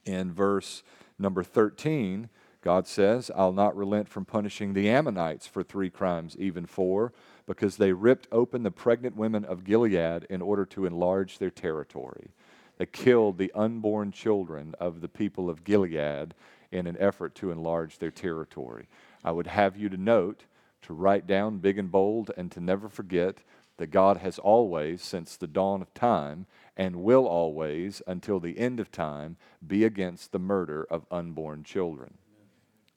In 0.05 0.31
verse 0.33 0.83
number 1.19 1.43
13, 1.43 2.29
God 2.61 2.87
says, 2.87 3.31
I'll 3.35 3.53
not 3.53 3.77
relent 3.77 4.09
from 4.09 4.25
punishing 4.25 4.73
the 4.73 4.89
Ammonites 4.89 5.47
for 5.47 5.63
three 5.63 5.89
crimes, 5.89 6.35
even 6.37 6.65
four 6.65 7.13
because 7.49 7.77
they 7.77 7.91
ripped 7.91 8.27
open 8.31 8.61
the 8.61 8.69
pregnant 8.69 9.17
women 9.17 9.43
of 9.43 9.63
Gilead 9.63 10.23
in 10.29 10.39
order 10.39 10.65
to 10.67 10.85
enlarge 10.85 11.39
their 11.39 11.49
territory. 11.49 12.29
They 12.77 12.85
killed 12.85 13.39
the 13.39 13.51
unborn 13.55 14.11
children 14.11 14.75
of 14.79 15.01
the 15.01 15.07
people 15.07 15.49
of 15.49 15.63
Gilead 15.63 16.35
in 16.71 16.85
an 16.85 16.95
effort 16.99 17.33
to 17.35 17.49
enlarge 17.49 17.97
their 17.97 18.11
territory. 18.11 18.87
I 19.23 19.31
would 19.31 19.47
have 19.47 19.75
you 19.75 19.89
to 19.89 19.97
note 19.97 20.43
to 20.83 20.93
write 20.93 21.25
down 21.25 21.57
big 21.57 21.79
and 21.79 21.91
bold 21.91 22.29
and 22.37 22.51
to 22.51 22.59
never 22.59 22.87
forget 22.87 23.39
that 23.77 23.87
God 23.87 24.17
has 24.17 24.37
always, 24.37 25.01
since 25.01 25.35
the 25.35 25.47
dawn 25.47 25.81
of 25.81 25.91
time, 25.95 26.45
and 26.77 26.97
will 26.97 27.25
always, 27.27 28.03
until 28.05 28.39
the 28.39 28.59
end 28.59 28.79
of 28.79 28.91
time, 28.91 29.37
be 29.65 29.83
against 29.85 30.31
the 30.31 30.37
murder 30.37 30.85
of 30.91 31.07
unborn 31.09 31.63
children. 31.63 32.19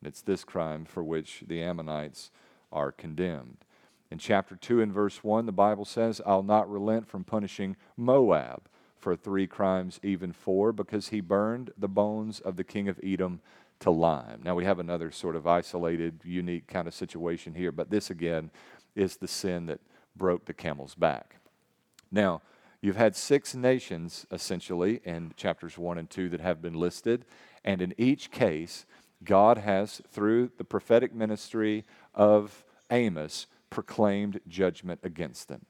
It's 0.04 0.20
this 0.20 0.44
crime 0.44 0.84
for 0.84 1.02
which 1.02 1.42
the 1.46 1.62
Ammonites 1.62 2.30
are 2.70 2.92
condemned. 2.92 3.64
In 4.12 4.18
chapter 4.18 4.56
2 4.56 4.82
and 4.82 4.92
verse 4.92 5.24
1, 5.24 5.46
the 5.46 5.52
Bible 5.52 5.86
says, 5.86 6.20
I'll 6.26 6.42
not 6.42 6.70
relent 6.70 7.08
from 7.08 7.24
punishing 7.24 7.76
Moab 7.96 8.68
for 8.98 9.16
three 9.16 9.46
crimes, 9.46 9.98
even 10.02 10.34
four, 10.34 10.70
because 10.70 11.08
he 11.08 11.22
burned 11.22 11.70
the 11.78 11.88
bones 11.88 12.38
of 12.38 12.56
the 12.56 12.62
king 12.62 12.90
of 12.90 13.00
Edom 13.02 13.40
to 13.80 13.90
lime. 13.90 14.42
Now, 14.44 14.54
we 14.54 14.66
have 14.66 14.78
another 14.78 15.10
sort 15.12 15.34
of 15.34 15.46
isolated, 15.46 16.20
unique 16.24 16.66
kind 16.66 16.86
of 16.86 16.92
situation 16.92 17.54
here, 17.54 17.72
but 17.72 17.88
this 17.88 18.10
again 18.10 18.50
is 18.94 19.16
the 19.16 19.26
sin 19.26 19.64
that 19.64 19.80
broke 20.14 20.44
the 20.44 20.52
camel's 20.52 20.94
back. 20.94 21.36
Now, 22.10 22.42
you've 22.82 22.96
had 22.96 23.16
six 23.16 23.54
nations 23.54 24.26
essentially 24.30 25.00
in 25.06 25.32
chapters 25.38 25.78
1 25.78 25.96
and 25.96 26.10
2 26.10 26.28
that 26.28 26.40
have 26.42 26.60
been 26.60 26.74
listed, 26.74 27.24
and 27.64 27.80
in 27.80 27.94
each 27.96 28.30
case, 28.30 28.84
God 29.24 29.56
has, 29.56 30.02
through 30.10 30.50
the 30.58 30.64
prophetic 30.64 31.14
ministry 31.14 31.86
of 32.14 32.62
Amos, 32.90 33.46
proclaimed 33.72 34.38
judgment 34.46 35.00
against 35.02 35.48
them. 35.48 35.64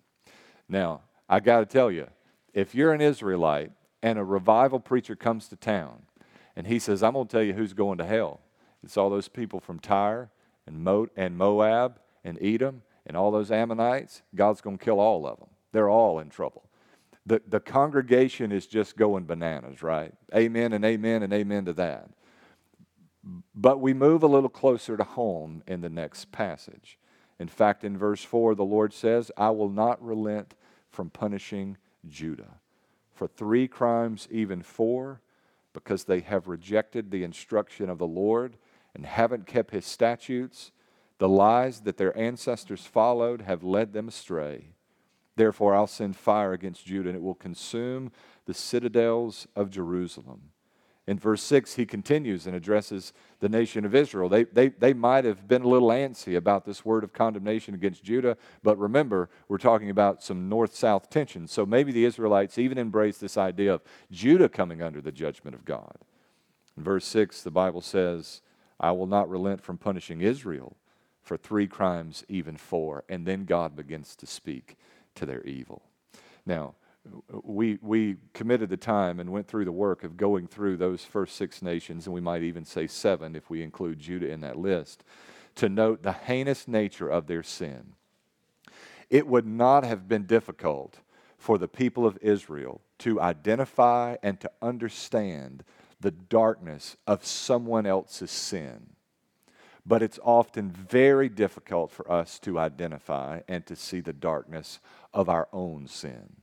Now, 0.68 1.02
I 1.28 1.38
got 1.40 1.61
to 1.61 1.66
tell 1.66 1.90
you, 1.90 2.09
if 2.52 2.75
you're 2.75 2.92
an 2.92 3.00
Israelite 3.00 3.71
and 4.02 4.18
a 4.18 4.25
revival 4.25 4.80
preacher 4.80 5.14
comes 5.14 5.49
to 5.49 5.56
town 5.56 6.02
and 6.56 6.66
he 6.66 6.78
says, 6.78 7.02
I'm 7.02 7.12
going 7.12 7.28
to 7.28 7.32
tell 7.32 7.42
you 7.42 7.52
who's 7.52 7.73
going 7.73 7.99
to 7.99 8.04
hell, 8.04 8.40
it's 8.82 8.97
all 8.97 9.09
those 9.09 9.28
people 9.28 9.61
from 9.61 9.78
Tyre 9.78 10.30
and, 10.66 10.82
Mo- 10.82 11.09
and 11.16 11.38
Moab 11.38 12.00
and 12.25 12.37
Edom 12.42 12.82
and 13.06 13.16
all 13.16 13.30
those 13.30 13.52
Ammonites, 13.52 14.23
God's 14.35 14.61
going 14.61 14.78
to 14.78 14.85
kill 14.85 14.99
all 14.99 15.26
of 15.26 15.38
them. 15.38 15.49
They're 15.71 15.88
all 15.88 16.18
in 16.18 16.28
trouble. 16.28 16.64
The, 17.25 17.40
the 17.47 17.61
congregation 17.61 18.50
is 18.50 18.66
just 18.66 18.97
going 18.97 19.26
bananas, 19.26 19.80
right? 19.80 20.12
Amen 20.35 20.73
and 20.73 20.85
amen 20.85 21.23
and 21.23 21.32
amen 21.32 21.66
to 21.66 21.73
that. 21.75 22.11
But 23.54 23.80
we 23.80 23.94
move 23.94 24.25
a 24.25 24.26
little 24.26 24.49
closer 24.49 24.97
to 24.97 25.04
home 25.04 25.62
in 25.68 25.80
the 25.80 25.88
next 25.88 26.32
passage. 26.32 26.99
In 27.42 27.49
fact, 27.49 27.82
in 27.82 27.99
verse 27.99 28.22
4, 28.22 28.54
the 28.54 28.64
Lord 28.64 28.94
says, 28.94 29.32
I 29.37 29.50
will 29.50 29.68
not 29.68 30.00
relent 30.00 30.54
from 30.92 31.11
punishing 31.11 31.76
Judah 32.08 32.61
for 33.12 33.26
three 33.26 33.66
crimes, 33.66 34.28
even 34.30 34.62
four, 34.62 35.20
because 35.72 36.04
they 36.04 36.20
have 36.20 36.46
rejected 36.46 37.11
the 37.11 37.25
instruction 37.25 37.90
of 37.90 37.99
the 37.99 38.06
Lord 38.06 38.56
and 38.94 39.04
haven't 39.04 39.49
kept 39.49 39.72
his 39.72 39.84
statutes. 39.84 40.70
The 41.18 41.28
lies 41.28 41.80
that 41.80 41.96
their 41.96 42.16
ancestors 42.16 42.87
followed 42.87 43.40
have 43.40 43.64
led 43.64 43.92
them 43.92 44.06
astray. 44.06 44.75
Therefore, 45.34 45.75
I'll 45.75 45.88
send 45.88 46.14
fire 46.14 46.52
against 46.52 46.87
Judah, 46.87 47.08
and 47.08 47.16
it 47.16 47.22
will 47.22 47.34
consume 47.34 48.12
the 48.44 48.54
citadels 48.54 49.49
of 49.56 49.68
Jerusalem. 49.68 50.51
In 51.06 51.18
verse 51.18 51.42
6, 51.42 51.75
he 51.75 51.85
continues 51.85 52.47
and 52.47 52.54
addresses 52.54 53.12
the 53.40 53.49
nation 53.49 53.85
of 53.85 53.92
Israel. 53.92 54.28
They, 54.28 54.44
they, 54.44 54.68
they 54.68 54.92
might 54.92 55.25
have 55.25 55.49
been 55.49 55.62
a 55.62 55.68
little 55.68 55.88
antsy 55.88 56.37
about 56.37 56.64
this 56.64 56.85
word 56.85 57.02
of 57.02 57.12
condemnation 57.12 57.75
against 57.75 58.04
Judah, 58.04 58.37
but 58.62 58.78
remember, 58.78 59.28
we're 59.49 59.59
talking 59.59 59.90
about 59.90 60.23
some 60.23 60.49
north 60.49 60.76
south 60.76 61.11
tension. 61.11 61.49
So 61.49 61.66
maybe 61.66 61.90
the 61.90 62.04
Israelites 62.04 62.56
even 62.56 62.78
embrace 62.78 63.18
this 63.18 63.37
idea 63.37 63.75
of 63.75 63.82
Judah 64.12 64.49
coming 64.49 64.80
under 64.80 65.00
the 65.00 65.11
judgment 65.11 65.56
of 65.56 65.64
God. 65.64 65.97
In 66.76 66.85
verse 66.85 67.04
6, 67.06 67.42
the 67.42 67.50
Bible 67.50 67.80
says, 67.80 68.40
I 68.78 68.92
will 68.92 69.09
not 69.09 69.28
relent 69.28 69.61
from 69.61 69.78
punishing 69.78 70.21
Israel 70.21 70.76
for 71.21 71.37
three 71.37 71.66
crimes, 71.66 72.25
even 72.28 72.56
four. 72.56 73.04
And 73.09 73.26
then 73.26 73.44
God 73.44 73.75
begins 73.75 74.14
to 74.16 74.26
speak 74.26 74.76
to 75.16 75.26
their 75.26 75.42
evil. 75.42 75.82
Now, 76.47 76.75
we, 77.42 77.78
we 77.82 78.16
committed 78.32 78.68
the 78.68 78.76
time 78.76 79.18
and 79.18 79.30
went 79.30 79.49
through 79.49 79.64
the 79.64 79.73
work 79.73 80.04
of 80.04 80.16
going 80.16 80.47
through 80.47 80.76
those 80.76 81.04
first 81.04 81.37
six 81.37 81.62
nations, 81.62 82.06
and 82.06 82.14
we 82.14 82.21
might 82.21 82.42
even 82.42 82.64
say 82.64 82.87
seven 82.87 83.35
if 83.35 83.50
we 83.50 83.62
include 83.62 83.99
Judah 83.99 84.30
in 84.30 84.40
that 84.40 84.59
list, 84.59 85.04
to 85.56 85.68
note 85.68 86.02
the 86.02 86.12
heinous 86.12 86.68
nature 86.68 87.09
of 87.09 87.26
their 87.26 87.42
sin. 87.42 87.94
It 89.11 89.26
would 89.26 89.47
not 89.47 89.85
have 89.85 90.09
been 90.09 90.25
difficult 90.25 91.00
for 91.37 91.59
the 91.59 91.68
people 91.68 92.06
of 92.06 92.18
Israel 92.23 92.80
to 92.99 93.21
identify 93.21 94.16
and 94.23 94.40
to 94.40 94.50
understand 94.62 95.64
the 96.00 96.12
darkness 96.12 96.97
of 97.06 97.26
someone 97.26 97.85
else's 97.85 98.30
sin. 98.30 98.90
But 99.85 100.02
it's 100.02 100.21
often 100.23 100.71
very 100.71 101.28
difficult 101.28 101.90
for 101.90 102.11
us 102.11 102.38
to 102.40 102.59
identify 102.59 103.40
and 103.49 103.66
to 103.66 103.75
see 103.75 104.00
the 104.00 104.12
darkness 104.12 104.78
of 105.12 105.28
our 105.28 105.49
own 105.52 105.88
sin. 105.88 106.37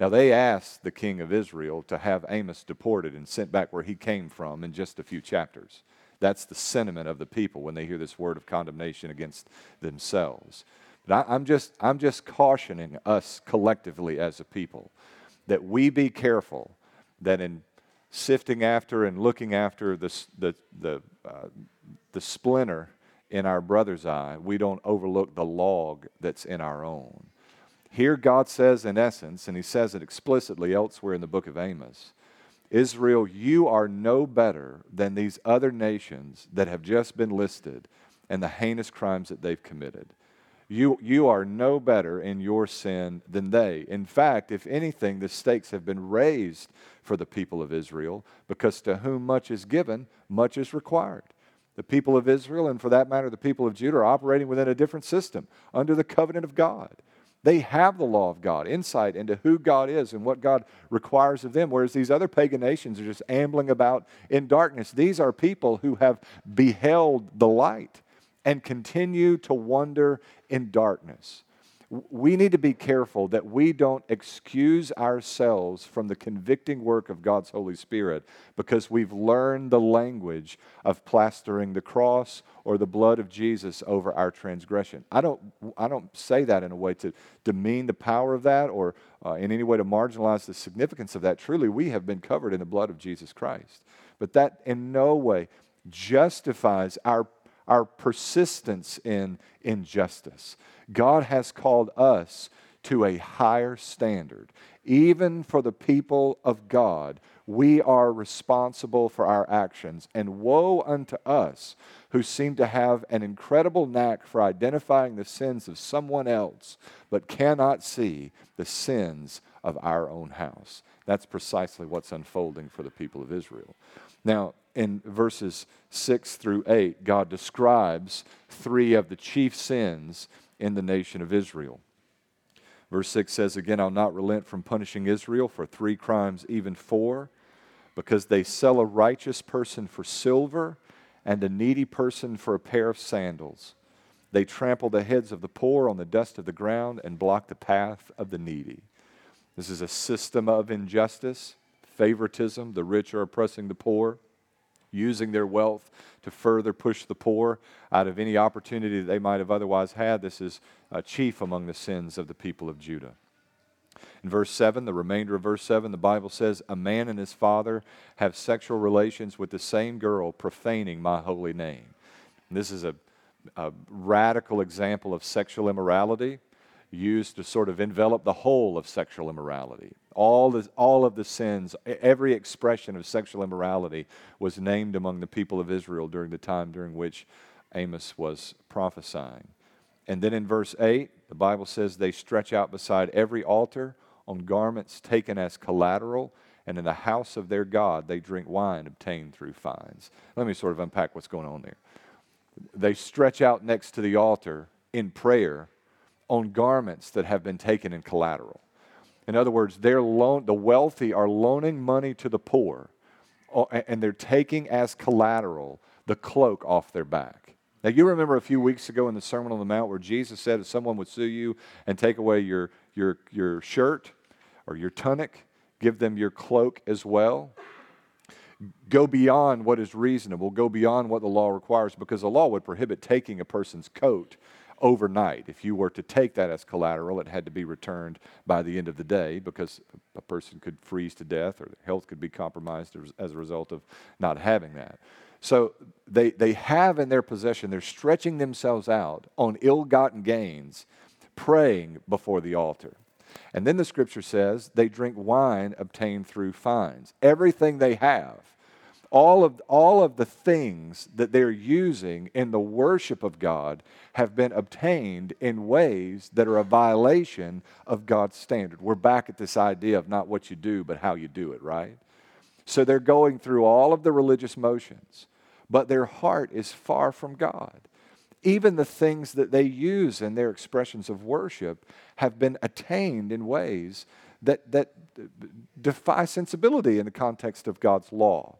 Now, 0.00 0.08
they 0.08 0.32
asked 0.32 0.84
the 0.84 0.92
king 0.92 1.20
of 1.20 1.32
Israel 1.32 1.82
to 1.84 1.98
have 1.98 2.24
Amos 2.28 2.62
deported 2.62 3.14
and 3.14 3.26
sent 3.26 3.50
back 3.50 3.72
where 3.72 3.82
he 3.82 3.96
came 3.96 4.28
from 4.28 4.62
in 4.62 4.72
just 4.72 5.00
a 5.00 5.02
few 5.02 5.20
chapters. 5.20 5.82
That's 6.20 6.44
the 6.44 6.54
sentiment 6.54 7.08
of 7.08 7.18
the 7.18 7.26
people 7.26 7.62
when 7.62 7.74
they 7.74 7.86
hear 7.86 7.98
this 7.98 8.18
word 8.18 8.36
of 8.36 8.46
condemnation 8.46 9.10
against 9.10 9.48
themselves. 9.80 10.64
But 11.06 11.26
I, 11.28 11.34
am 11.34 11.44
just, 11.44 11.74
I'm 11.80 11.98
just 11.98 12.24
cautioning 12.24 12.98
us 13.04 13.40
collectively 13.44 14.20
as 14.20 14.40
a 14.40 14.44
people 14.44 14.92
that 15.46 15.64
we 15.64 15.90
be 15.90 16.10
careful 16.10 16.76
that 17.20 17.40
in 17.40 17.62
sifting 18.10 18.62
after 18.62 19.04
and 19.04 19.18
looking 19.18 19.54
after 19.54 19.96
the, 19.96 20.12
the, 20.38 20.54
the, 20.78 21.02
uh, 21.24 21.48
the 22.12 22.20
splinter 22.20 22.90
in 23.30 23.46
our 23.46 23.60
brother's 23.60 24.06
eye, 24.06 24.36
we 24.38 24.58
don't 24.58 24.80
overlook 24.84 25.34
the 25.34 25.44
log 25.44 26.06
that's 26.20 26.44
in 26.44 26.60
our 26.60 26.84
own. 26.84 27.26
Here, 27.98 28.16
God 28.16 28.48
says, 28.48 28.84
in 28.84 28.96
essence, 28.96 29.48
and 29.48 29.56
He 29.56 29.62
says 29.64 29.92
it 29.92 30.04
explicitly 30.04 30.72
elsewhere 30.72 31.14
in 31.14 31.20
the 31.20 31.26
book 31.26 31.48
of 31.48 31.58
Amos 31.58 32.12
Israel, 32.70 33.26
you 33.26 33.66
are 33.66 33.88
no 33.88 34.24
better 34.24 34.82
than 34.88 35.16
these 35.16 35.40
other 35.44 35.72
nations 35.72 36.46
that 36.52 36.68
have 36.68 36.82
just 36.82 37.16
been 37.16 37.30
listed 37.30 37.88
and 38.30 38.40
the 38.40 38.46
heinous 38.46 38.88
crimes 38.88 39.30
that 39.30 39.42
they've 39.42 39.64
committed. 39.64 40.14
You, 40.68 40.96
you 41.02 41.26
are 41.26 41.44
no 41.44 41.80
better 41.80 42.20
in 42.20 42.40
your 42.40 42.68
sin 42.68 43.20
than 43.28 43.50
they. 43.50 43.84
In 43.88 44.06
fact, 44.06 44.52
if 44.52 44.64
anything, 44.68 45.18
the 45.18 45.28
stakes 45.28 45.72
have 45.72 45.84
been 45.84 46.08
raised 46.08 46.70
for 47.02 47.16
the 47.16 47.26
people 47.26 47.60
of 47.60 47.72
Israel 47.72 48.24
because 48.46 48.80
to 48.82 48.98
whom 48.98 49.26
much 49.26 49.50
is 49.50 49.64
given, 49.64 50.06
much 50.28 50.56
is 50.56 50.72
required. 50.72 51.24
The 51.74 51.82
people 51.82 52.16
of 52.16 52.28
Israel, 52.28 52.68
and 52.68 52.80
for 52.80 52.90
that 52.90 53.08
matter, 53.08 53.28
the 53.28 53.36
people 53.36 53.66
of 53.66 53.74
Judah, 53.74 53.96
are 53.96 54.04
operating 54.04 54.46
within 54.46 54.68
a 54.68 54.74
different 54.76 55.04
system 55.04 55.48
under 55.74 55.96
the 55.96 56.04
covenant 56.04 56.44
of 56.44 56.54
God. 56.54 57.02
They 57.48 57.60
have 57.60 57.96
the 57.96 58.04
law 58.04 58.28
of 58.28 58.42
God, 58.42 58.68
insight 58.68 59.16
into 59.16 59.40
who 59.42 59.58
God 59.58 59.88
is 59.88 60.12
and 60.12 60.22
what 60.22 60.42
God 60.42 60.66
requires 60.90 61.44
of 61.44 61.54
them, 61.54 61.70
whereas 61.70 61.94
these 61.94 62.10
other 62.10 62.28
pagan 62.28 62.60
nations 62.60 63.00
are 63.00 63.06
just 63.06 63.22
ambling 63.26 63.70
about 63.70 64.06
in 64.28 64.48
darkness. 64.48 64.92
These 64.92 65.18
are 65.18 65.32
people 65.32 65.78
who 65.78 65.94
have 65.94 66.20
beheld 66.54 67.30
the 67.38 67.48
light 67.48 68.02
and 68.44 68.62
continue 68.62 69.38
to 69.38 69.54
wander 69.54 70.20
in 70.50 70.70
darkness 70.70 71.42
we 71.90 72.36
need 72.36 72.52
to 72.52 72.58
be 72.58 72.74
careful 72.74 73.28
that 73.28 73.46
we 73.46 73.72
don't 73.72 74.04
excuse 74.10 74.92
ourselves 74.92 75.86
from 75.86 76.08
the 76.08 76.16
convicting 76.16 76.84
work 76.84 77.08
of 77.08 77.22
God's 77.22 77.48
Holy 77.48 77.74
Spirit 77.74 78.28
because 78.56 78.90
we've 78.90 79.12
learned 79.12 79.70
the 79.70 79.80
language 79.80 80.58
of 80.84 81.02
plastering 81.06 81.72
the 81.72 81.80
cross 81.80 82.42
or 82.64 82.76
the 82.76 82.86
blood 82.86 83.18
of 83.18 83.30
Jesus 83.30 83.82
over 83.86 84.12
our 84.12 84.30
transgression. 84.30 85.02
I 85.10 85.22
don't, 85.22 85.40
I 85.78 85.88
don't 85.88 86.14
say 86.14 86.44
that 86.44 86.62
in 86.62 86.72
a 86.72 86.76
way 86.76 86.92
to 86.94 87.14
demean 87.44 87.86
the 87.86 87.94
power 87.94 88.34
of 88.34 88.42
that 88.42 88.68
or 88.68 88.94
uh, 89.24 89.34
in 89.34 89.50
any 89.50 89.62
way 89.62 89.78
to 89.78 89.84
marginalize 89.84 90.44
the 90.44 90.52
significance 90.52 91.14
of 91.14 91.22
that. 91.22 91.38
Truly, 91.38 91.70
we 91.70 91.88
have 91.88 92.04
been 92.04 92.20
covered 92.20 92.52
in 92.52 92.60
the 92.60 92.66
blood 92.66 92.90
of 92.90 92.98
Jesus 92.98 93.32
Christ. 93.32 93.82
But 94.18 94.34
that 94.34 94.60
in 94.66 94.92
no 94.92 95.14
way 95.14 95.48
justifies 95.88 96.98
our, 97.04 97.26
our 97.68 97.84
persistence 97.84 98.98
in 99.04 99.38
injustice. 99.62 100.56
God 100.92 101.24
has 101.24 101.52
called 101.52 101.90
us 101.96 102.50
to 102.84 103.04
a 103.04 103.18
higher 103.18 103.76
standard. 103.76 104.50
Even 104.84 105.42
for 105.42 105.60
the 105.60 105.72
people 105.72 106.38
of 106.42 106.68
God, 106.68 107.20
we 107.46 107.82
are 107.82 108.12
responsible 108.12 109.08
for 109.08 109.26
our 109.26 109.48
actions. 109.50 110.08
And 110.14 110.40
woe 110.40 110.82
unto 110.86 111.16
us 111.26 111.76
who 112.10 112.22
seem 112.22 112.56
to 112.56 112.66
have 112.66 113.04
an 113.10 113.22
incredible 113.22 113.86
knack 113.86 114.26
for 114.26 114.40
identifying 114.40 115.16
the 115.16 115.24
sins 115.24 115.68
of 115.68 115.78
someone 115.78 116.26
else, 116.26 116.78
but 117.10 117.28
cannot 117.28 117.84
see 117.84 118.32
the 118.56 118.64
sins 118.64 119.42
of 119.62 119.78
our 119.82 120.08
own 120.08 120.30
house. 120.30 120.82
That's 121.04 121.26
precisely 121.26 121.86
what's 121.86 122.12
unfolding 122.12 122.68
for 122.68 122.82
the 122.82 122.90
people 122.90 123.20
of 123.20 123.32
Israel. 123.32 123.76
Now, 124.24 124.54
in 124.74 125.00
verses 125.04 125.66
6 125.90 126.36
through 126.36 126.64
8, 126.66 127.04
God 127.04 127.28
describes 127.28 128.24
three 128.48 128.94
of 128.94 129.08
the 129.08 129.16
chief 129.16 129.54
sins 129.54 130.28
in 130.58 130.74
the 130.74 130.82
nation 130.82 131.22
of 131.22 131.32
Israel. 131.32 131.80
Verse 132.90 133.08
6 133.08 133.32
says, 133.32 133.56
Again, 133.56 133.80
I'll 133.80 133.90
not 133.90 134.14
relent 134.14 134.46
from 134.46 134.62
punishing 134.62 135.06
Israel 135.06 135.48
for 135.48 135.66
three 135.66 135.96
crimes, 135.96 136.46
even 136.48 136.74
four, 136.74 137.30
because 137.94 138.26
they 138.26 138.42
sell 138.42 138.80
a 138.80 138.84
righteous 138.84 139.42
person 139.42 139.86
for 139.86 140.04
silver 140.04 140.78
and 141.24 141.42
a 141.44 141.48
needy 141.48 141.84
person 141.84 142.36
for 142.36 142.54
a 142.54 142.60
pair 142.60 142.88
of 142.88 142.98
sandals. 142.98 143.74
They 144.32 144.44
trample 144.44 144.90
the 144.90 145.04
heads 145.04 145.32
of 145.32 145.40
the 145.40 145.48
poor 145.48 145.88
on 145.88 145.96
the 145.96 146.04
dust 146.04 146.38
of 146.38 146.44
the 146.44 146.52
ground 146.52 147.00
and 147.02 147.18
block 147.18 147.48
the 147.48 147.54
path 147.54 148.10
of 148.18 148.30
the 148.30 148.38
needy. 148.38 148.82
This 149.56 149.70
is 149.70 149.82
a 149.82 149.88
system 149.88 150.48
of 150.48 150.70
injustice, 150.70 151.56
favoritism. 151.82 152.74
The 152.74 152.84
rich 152.84 153.12
are 153.14 153.22
oppressing 153.22 153.68
the 153.68 153.74
poor, 153.74 154.18
using 154.90 155.32
their 155.32 155.46
wealth 155.46 155.90
to 156.22 156.30
further 156.30 156.72
push 156.72 157.04
the 157.04 157.14
poor 157.14 157.58
out 157.92 158.06
of 158.06 158.18
any 158.18 158.36
opportunity 158.36 159.00
that 159.00 159.06
they 159.06 159.18
might 159.18 159.38
have 159.38 159.50
otherwise 159.50 159.92
had. 159.92 160.22
This 160.22 160.40
is 160.40 160.60
uh, 160.90 161.02
chief 161.02 161.40
among 161.40 161.66
the 161.66 161.74
sins 161.74 162.18
of 162.18 162.28
the 162.28 162.34
people 162.34 162.68
of 162.68 162.78
Judah. 162.78 163.14
In 164.22 164.30
verse 164.30 164.50
7, 164.50 164.84
the 164.84 164.94
remainder 164.94 165.34
of 165.34 165.42
verse 165.42 165.62
7, 165.62 165.90
the 165.90 165.96
Bible 165.96 166.28
says, 166.28 166.62
A 166.68 166.76
man 166.76 167.08
and 167.08 167.18
his 167.18 167.32
father 167.32 167.82
have 168.16 168.36
sexual 168.36 168.78
relations 168.78 169.38
with 169.38 169.50
the 169.50 169.58
same 169.58 169.98
girl, 169.98 170.32
profaning 170.32 171.00
my 171.00 171.20
holy 171.20 171.52
name. 171.52 171.94
And 172.48 172.56
this 172.56 172.70
is 172.70 172.84
a, 172.84 172.94
a 173.56 173.72
radical 173.88 174.60
example 174.60 175.14
of 175.14 175.22
sexual 175.22 175.68
immorality 175.68 176.38
used 176.90 177.36
to 177.36 177.44
sort 177.44 177.68
of 177.68 177.80
envelop 177.80 178.24
the 178.24 178.32
whole 178.32 178.78
of 178.78 178.88
sexual 178.88 179.28
immorality. 179.28 179.92
All, 180.14 180.50
the, 180.50 180.68
all 180.76 181.04
of 181.04 181.14
the 181.14 181.24
sins, 181.24 181.76
every 181.86 182.32
expression 182.32 182.96
of 182.96 183.06
sexual 183.06 183.42
immorality 183.42 184.06
was 184.38 184.58
named 184.58 184.96
among 184.96 185.20
the 185.20 185.26
people 185.26 185.60
of 185.60 185.70
Israel 185.70 186.08
during 186.08 186.30
the 186.30 186.38
time 186.38 186.72
during 186.72 186.94
which 186.94 187.26
Amos 187.74 188.16
was 188.16 188.54
prophesying. 188.68 189.48
And 190.06 190.22
then 190.22 190.32
in 190.32 190.46
verse 190.46 190.74
8, 190.80 191.10
the 191.28 191.34
Bible 191.34 191.66
says 191.66 191.96
they 191.96 192.12
stretch 192.12 192.52
out 192.52 192.70
beside 192.70 193.10
every 193.10 193.44
altar 193.44 193.94
on 194.26 194.38
garments 194.38 195.00
taken 195.00 195.38
as 195.38 195.56
collateral, 195.56 196.32
and 196.66 196.78
in 196.78 196.84
the 196.84 196.92
house 196.92 197.36
of 197.36 197.48
their 197.48 197.64
God 197.64 198.08
they 198.08 198.18
drink 198.18 198.48
wine 198.48 198.86
obtained 198.86 199.34
through 199.34 199.52
fines. 199.52 200.10
Let 200.36 200.46
me 200.46 200.54
sort 200.54 200.72
of 200.72 200.80
unpack 200.80 201.14
what's 201.14 201.28
going 201.28 201.46
on 201.46 201.62
there. 201.62 201.76
They 202.74 202.94
stretch 202.94 203.40
out 203.40 203.64
next 203.64 203.92
to 203.92 204.00
the 204.00 204.16
altar 204.16 204.68
in 204.92 205.10
prayer 205.10 205.68
on 206.28 206.52
garments 206.52 207.10
that 207.10 207.24
have 207.24 207.42
been 207.42 207.58
taken 207.58 207.92
in 207.92 208.02
collateral. 208.02 208.60
In 209.26 209.36
other 209.36 209.50
words, 209.50 209.78
they're 209.78 210.02
loan, 210.02 210.46
the 210.46 210.54
wealthy 210.54 211.12
are 211.12 211.28
loaning 211.28 211.80
money 211.80 212.14
to 212.14 212.28
the 212.28 212.38
poor, 212.38 212.90
and 213.70 214.02
they're 214.02 214.12
taking 214.12 214.68
as 214.68 214.94
collateral 214.94 215.80
the 216.06 216.16
cloak 216.16 216.64
off 216.64 216.92
their 216.92 217.04
back. 217.04 217.54
Now, 217.84 217.90
you 217.90 218.06
remember 218.06 218.36
a 218.36 218.40
few 218.40 218.60
weeks 218.60 218.88
ago 218.88 219.08
in 219.08 219.14
the 219.14 219.20
Sermon 219.20 219.52
on 219.52 219.58
the 219.58 219.64
Mount 219.64 219.88
where 219.88 219.98
Jesus 219.98 220.40
said 220.40 220.60
if 220.60 220.66
someone 220.66 220.96
would 220.96 221.08
sue 221.08 221.24
you 221.24 221.56
and 221.86 221.96
take 221.96 222.18
away 222.18 222.40
your, 222.40 222.70
your, 222.94 223.18
your 223.30 223.60
shirt 223.60 224.12
or 224.66 224.76
your 224.76 224.90
tunic, 224.90 225.46
give 225.78 225.98
them 225.98 226.18
your 226.18 226.30
cloak 226.30 226.82
as 226.86 227.04
well. 227.04 227.52
Go 228.88 229.06
beyond 229.06 229.64
what 229.64 229.78
is 229.78 229.94
reasonable, 229.94 230.50
go 230.50 230.68
beyond 230.68 231.08
what 231.08 231.22
the 231.22 231.28
law 231.28 231.50
requires, 231.50 231.94
because 231.94 232.22
the 232.22 232.30
law 232.30 232.48
would 232.48 232.64
prohibit 232.64 233.00
taking 233.00 233.40
a 233.40 233.44
person's 233.44 233.88
coat 233.88 234.36
overnight. 234.80 235.44
If 235.48 235.64
you 235.64 235.74
were 235.74 235.90
to 235.90 236.02
take 236.02 236.34
that 236.34 236.50
as 236.50 236.64
collateral, 236.64 237.20
it 237.20 237.28
had 237.28 237.44
to 237.44 237.50
be 237.50 237.64
returned 237.64 238.18
by 238.46 238.62
the 238.62 238.78
end 238.78 238.88
of 238.88 238.96
the 238.96 239.04
day 239.04 239.38
because 239.38 239.80
a 240.16 240.22
person 240.22 240.60
could 240.60 240.78
freeze 240.80 241.14
to 241.16 241.24
death 241.24 241.60
or 241.60 241.72
health 241.84 242.06
could 242.06 242.20
be 242.20 242.28
compromised 242.28 242.96
as 243.18 243.32
a 243.32 243.36
result 243.36 243.72
of 243.72 243.82
not 244.18 244.38
having 244.38 244.74
that. 244.74 244.98
So 245.40 245.74
they, 246.06 246.30
they 246.30 246.52
have 246.52 246.98
in 246.98 247.08
their 247.08 247.22
possession, 247.22 247.70
they're 247.70 247.80
stretching 247.80 248.38
themselves 248.38 248.88
out 248.88 249.26
on 249.36 249.56
ill 249.60 249.84
gotten 249.84 250.22
gains, 250.22 250.86
praying 251.36 252.00
before 252.08 252.40
the 252.40 252.54
altar. 252.54 252.96
And 253.54 253.66
then 253.66 253.76
the 253.76 253.84
scripture 253.84 254.22
says 254.22 254.70
they 254.74 254.88
drink 254.88 255.16
wine 255.16 255.74
obtained 255.78 256.26
through 256.26 256.52
fines. 256.52 257.14
Everything 257.22 257.78
they 257.78 257.94
have, 257.94 258.54
all 259.10 259.42
of, 259.42 259.60
all 259.68 260.02
of 260.02 260.16
the 260.16 260.26
things 260.26 261.08
that 261.14 261.32
they're 261.32 261.50
using 261.50 262.30
in 262.34 262.50
the 262.50 262.60
worship 262.60 263.22
of 263.22 263.38
God 263.38 263.82
have 264.14 264.36
been 264.36 264.52
obtained 264.52 265.32
in 265.40 265.66
ways 265.66 266.30
that 266.34 266.46
are 266.46 266.58
a 266.58 266.64
violation 266.64 267.62
of 267.86 268.04
God's 268.04 268.36
standard. 268.36 268.82
We're 268.82 268.94
back 268.94 269.30
at 269.30 269.38
this 269.38 269.56
idea 269.56 269.98
of 269.98 270.08
not 270.08 270.28
what 270.28 270.50
you 270.50 270.56
do, 270.56 270.84
but 270.84 270.98
how 270.98 271.14
you 271.14 271.28
do 271.28 271.52
it, 271.52 271.62
right? 271.62 271.96
So 272.66 272.84
they're 272.84 273.00
going 273.00 273.38
through 273.38 273.64
all 273.64 273.94
of 273.94 274.02
the 274.02 274.12
religious 274.12 274.56
motions, 274.56 275.26
but 275.70 275.88
their 275.88 276.04
heart 276.04 276.50
is 276.52 276.72
far 276.72 277.12
from 277.12 277.34
God. 277.34 277.80
Even 278.42 278.76
the 278.76 278.84
things 278.84 279.32
that 279.32 279.50
they 279.50 279.62
use 279.62 280.20
in 280.20 280.34
their 280.34 280.50
expressions 280.50 281.08
of 281.08 281.24
worship 281.24 281.86
have 282.16 282.38
been 282.38 282.58
attained 282.62 283.32
in 283.32 283.46
ways 283.46 284.04
that, 284.42 284.70
that 284.70 284.92
defy 285.80 286.26
sensibility 286.26 286.98
in 286.98 287.06
the 287.06 287.10
context 287.10 287.66
of 287.66 287.80
God's 287.80 288.12
law. 288.12 288.58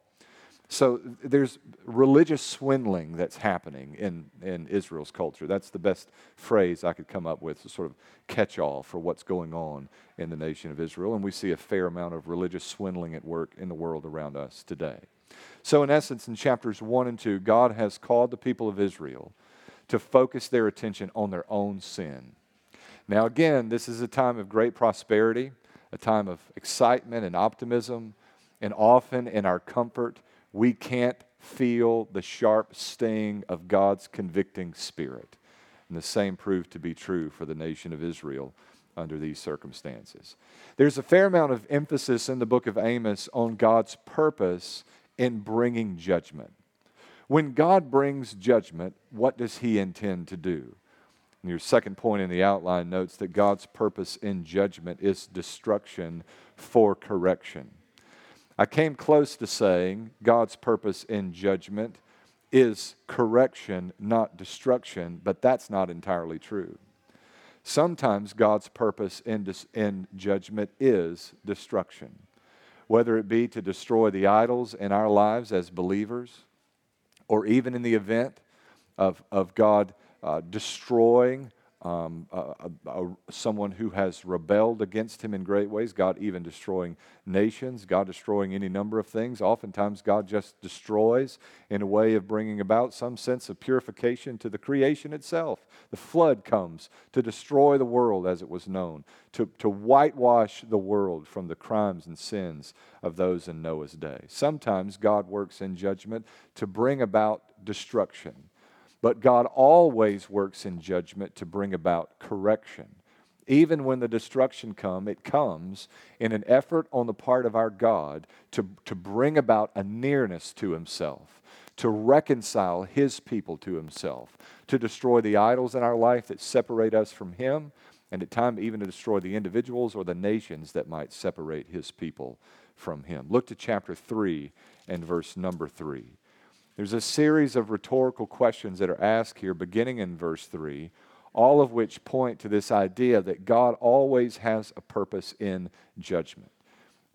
So 0.70 1.00
there's 1.24 1.59
religious 1.87 2.42
swindling 2.42 3.16
that's 3.16 3.38
happening 3.38 3.94
in, 3.98 4.26
in 4.42 4.66
Israel's 4.68 5.11
culture. 5.11 5.46
That's 5.46 5.70
the 5.70 5.78
best 5.78 6.11
phrase 6.37 6.85
I 6.85 6.92
could 6.92 7.09
come 7.09 7.26
up 7.26 7.40
with 7.40 7.62
to 7.62 7.70
sort 7.70 7.90
of 7.90 7.96
catch 8.26 8.59
all 8.59 8.83
for 8.83 8.98
what's 8.98 9.22
going 9.22 9.54
on 9.54 9.88
in 10.18 10.28
the 10.28 10.37
nation 10.37 10.70
of 10.70 10.78
Israel. 10.78 11.14
And 11.14 11.24
we 11.24 11.31
see 11.31 11.52
a 11.52 11.57
fair 11.57 11.87
amount 11.87 12.12
of 12.12 12.28
religious 12.28 12.64
swindling 12.64 13.14
at 13.14 13.24
work 13.24 13.54
in 13.57 13.68
the 13.68 13.74
world 13.74 14.04
around 14.04 14.37
us 14.37 14.62
today. 14.62 14.98
So, 15.62 15.83
in 15.83 15.90
essence, 15.90 16.28
in 16.28 16.35
chapters 16.35 16.83
1 16.83 17.09
and 17.09 17.18
2, 17.18 17.40
God 17.40 17.72
has 17.72 17.96
called 17.96 18.31
the 18.31 18.37
people 18.37 18.68
of 18.68 18.78
Israel 18.78 19.33
to 19.88 19.98
focus 19.98 20.48
their 20.48 20.66
attention 20.66 21.11
on 21.14 21.31
their 21.31 21.44
own 21.50 21.81
sin. 21.81 22.33
Now, 23.07 23.24
again, 23.24 23.70
this 23.70 23.88
is 23.88 24.02
a 24.02 24.09
time 24.09 24.38
of 24.38 24.50
great 24.50 24.74
prosperity, 24.74 25.52
a 25.92 25.98
time 25.98 26.28
of 26.28 26.40
excitement 26.57 27.24
and 27.24 27.35
optimism, 27.35 28.14
and 28.61 28.74
often 28.74 29.26
in 29.26 29.46
our 29.46 29.59
comfort 29.59 30.18
we 30.59 30.73
can't 30.73 31.23
feel 31.38 32.09
the 32.12 32.21
sharp 32.21 32.75
sting 32.75 33.44
of 33.49 33.68
God's 33.68 34.09
convicting 34.09 34.75
spirit. 34.75 35.37
And 35.88 35.97
the 35.97 36.03
same 36.03 36.37
proved 36.37 36.73
to 36.73 36.81
be 36.81 36.94
true 36.94 37.31
for 37.31 37.47
the 37.47 37.55
nation 37.55 37.92
of 37.92 38.03
Israel 38.03 38.53
under 38.97 39.18
these 39.18 39.38
circumstances. 39.38 40.35
There's 40.77 40.99
a 40.99 41.03
fair 41.03 41.27
amount 41.27 41.53
of 41.53 41.64
emphasis 41.71 42.29
in 42.29 42.40
the 42.40 42.47
book 42.47 42.66
of 42.66 42.77
Amos 42.77 43.29
on 43.33 43.55
God's 43.55 43.97
purpose 44.05 44.83
in 45.16 45.38
bringing 45.38 45.97
judgment. 45.97 46.53
When 47.29 47.53
God 47.53 47.88
brings 47.88 48.35
judgment, 48.35 48.97
what 49.11 49.38
does 49.38 49.59
he 49.59 49.79
intend 49.79 50.27
to 50.29 50.37
do? 50.37 50.75
And 51.42 51.51
your 51.51 51.61
second 51.61 51.97
point 51.97 52.21
in 52.21 52.31
the 52.31 52.42
outline 52.42 52.90
notes 52.90 53.16
that 53.18 53.29
God's 53.29 53.66
purpose 53.66 54.16
in 54.16 54.44
judgment 54.44 54.99
is 55.01 55.29
destruction 55.29 56.25
for 56.57 56.97
correction. 56.97 57.71
I 58.59 58.66
came 58.66 58.97
close 58.97 59.37
to 59.37 59.47
saying 59.47 60.11
God's 60.23 60.57
purpose 60.57 61.05
in 61.05 61.33
judgment 61.33 61.97
is 62.51 62.97
correction, 63.07 63.92
not 64.01 64.37
destruction, 64.37 65.21
but 65.23 65.40
that's 65.40 65.71
not 65.71 65.90
entirely 65.90 66.40
true. 66.40 66.77
Sometimes 67.62 68.33
God's 68.33 68.68
purpose 68.68 69.21
in, 69.21 69.44
dis- 69.44 69.66
in 69.75 70.09
judgment 70.16 70.71
is 70.81 71.35
destruction, 71.44 72.18
whether 72.88 73.16
it 73.16 73.29
be 73.29 73.47
to 73.47 73.62
destroy 73.62 74.11
the 74.11 74.27
idols 74.27 74.75
in 74.75 74.90
our 74.90 75.09
lives 75.09 75.53
as 75.53 75.71
believers, 75.71 76.44
or 77.29 77.47
even 77.47 77.75
in 77.75 77.83
the 77.83 77.94
event 77.94 78.40
of, 78.97 79.23
of 79.31 79.55
God 79.55 79.94
uh, 80.23 80.40
destroying 80.40 81.53
um, 81.83 82.27
a, 82.33 82.71
a, 82.87 83.07
someone 83.31 83.71
who 83.71 83.91
has 83.91 84.25
rebelled 84.25 84.83
against 84.83 85.23
him 85.23 85.33
in 85.33 85.45
great 85.45 85.71
ways, 85.71 85.93
God 85.93 86.19
even 86.19 86.43
destroying 86.43 86.97
nations, 87.25 87.85
God 87.85 88.09
destroying 88.09 88.53
any 88.53 88.69
number 88.69 88.99
of 88.99 89.07
things. 89.07 89.41
Oftentimes, 89.41 90.03
God 90.03 90.27
just 90.27 90.61
destroys 90.61 91.38
in 91.71 91.81
a 91.81 91.87
way 91.87 92.14
of 92.14 92.27
bringing 92.27 92.61
about 92.61 92.95
some 92.95 93.17
sense 93.17 93.49
of 93.49 93.61
purification 93.61 94.38
to 94.38 94.49
the 94.49 94.59
creation 94.59 95.12
itself. 95.12 95.67
The 95.91 95.97
flood 95.97 96.45
comes 96.45 96.91
to 97.12 97.23
destroy 97.23 97.79
the 97.79 97.85
world 97.85 98.27
as 98.27 98.43
it 98.43 98.49
was 98.49 98.67
known, 98.67 99.05
to, 99.33 99.49
to 99.59 99.69
whitewash 99.69 100.64
the 100.69 100.79
world 100.79 101.29
from 101.29 101.47
the 101.47 101.55
crimes 101.55 102.07
and 102.07 102.19
sins 102.19 102.75
of 103.05 103.14
those 103.14 103.47
in 103.47 103.62
Noah's 103.62 103.93
day. 103.93 104.25
Sometimes 104.27 104.97
God 104.97 105.29
works 105.29 105.61
in 105.61 105.77
judgment 105.77 106.27
to 106.57 106.67
bring 106.67 107.01
about 107.01 107.43
destruction. 107.64 108.51
But 109.00 109.20
God 109.20 109.46
always 109.46 110.28
works 110.28 110.66
in 110.66 110.80
judgment 110.80 111.37
to 111.37 111.46
bring 111.46 111.72
about 111.72 112.18
correction. 112.18 112.96
Even 113.46 113.84
when 113.84 114.00
the 114.00 114.08
destruction 114.08 114.74
comes, 114.74 115.08
it 115.08 115.24
comes 115.24 115.88
in 116.20 116.32
an 116.32 116.44
effort 116.46 116.87
on 116.92 117.06
the 117.06 117.14
part 117.14 117.46
of 117.46 117.56
our 117.56 117.70
God 117.70 118.26
to, 118.50 118.68
to 118.84 118.94
bring 118.94 119.38
about 119.38 119.70
a 119.74 119.82
nearness 119.82 120.52
to 120.54 120.72
Himself, 120.72 121.40
to 121.76 121.88
reconcile 121.88 122.82
His 122.82 123.20
people 123.20 123.56
to 123.58 123.74
Himself, 123.74 124.37
to 124.66 124.78
destroy 124.78 125.22
the 125.22 125.37
idols 125.37 125.74
in 125.74 125.82
our 125.82 125.96
life 125.96 126.26
that 126.26 126.42
separate 126.42 126.92
us 126.92 127.11
from 127.11 127.32
Him, 127.32 127.72
and 128.11 128.22
at 128.22 128.30
times 128.30 128.61
even 128.61 128.80
to 128.80 128.87
destroy 128.87 129.18
the 129.18 129.34
individuals 129.34 129.94
or 129.94 130.04
the 130.04 130.14
nations 130.14 130.72
that 130.72 130.88
might 130.88 131.12
separate 131.12 131.68
His 131.70 131.90
people 131.90 132.38
from 132.76 133.04
Him. 133.04 133.26
Look 133.30 133.46
to 133.46 133.54
chapter 133.54 133.94
3 133.94 134.52
and 134.87 135.04
verse 135.04 135.38
number 135.38 135.68
3. 135.68 136.17
There's 136.79 136.93
a 136.93 137.01
series 137.01 137.57
of 137.57 137.71
rhetorical 137.71 138.29
questions 138.29 138.79
that 138.79 138.88
are 138.88 139.03
asked 139.03 139.41
here, 139.41 139.53
beginning 139.53 139.99
in 139.99 140.17
verse 140.17 140.47
3, 140.47 140.93
all 141.33 141.61
of 141.61 141.73
which 141.73 142.05
point 142.05 142.38
to 142.38 142.49
this 142.49 142.71
idea 142.71 143.21
that 143.21 143.45
God 143.45 143.75
always 143.81 144.37
has 144.37 144.73
a 144.77 144.81
purpose 144.81 145.35
in 145.41 145.71
judgment. 145.99 146.53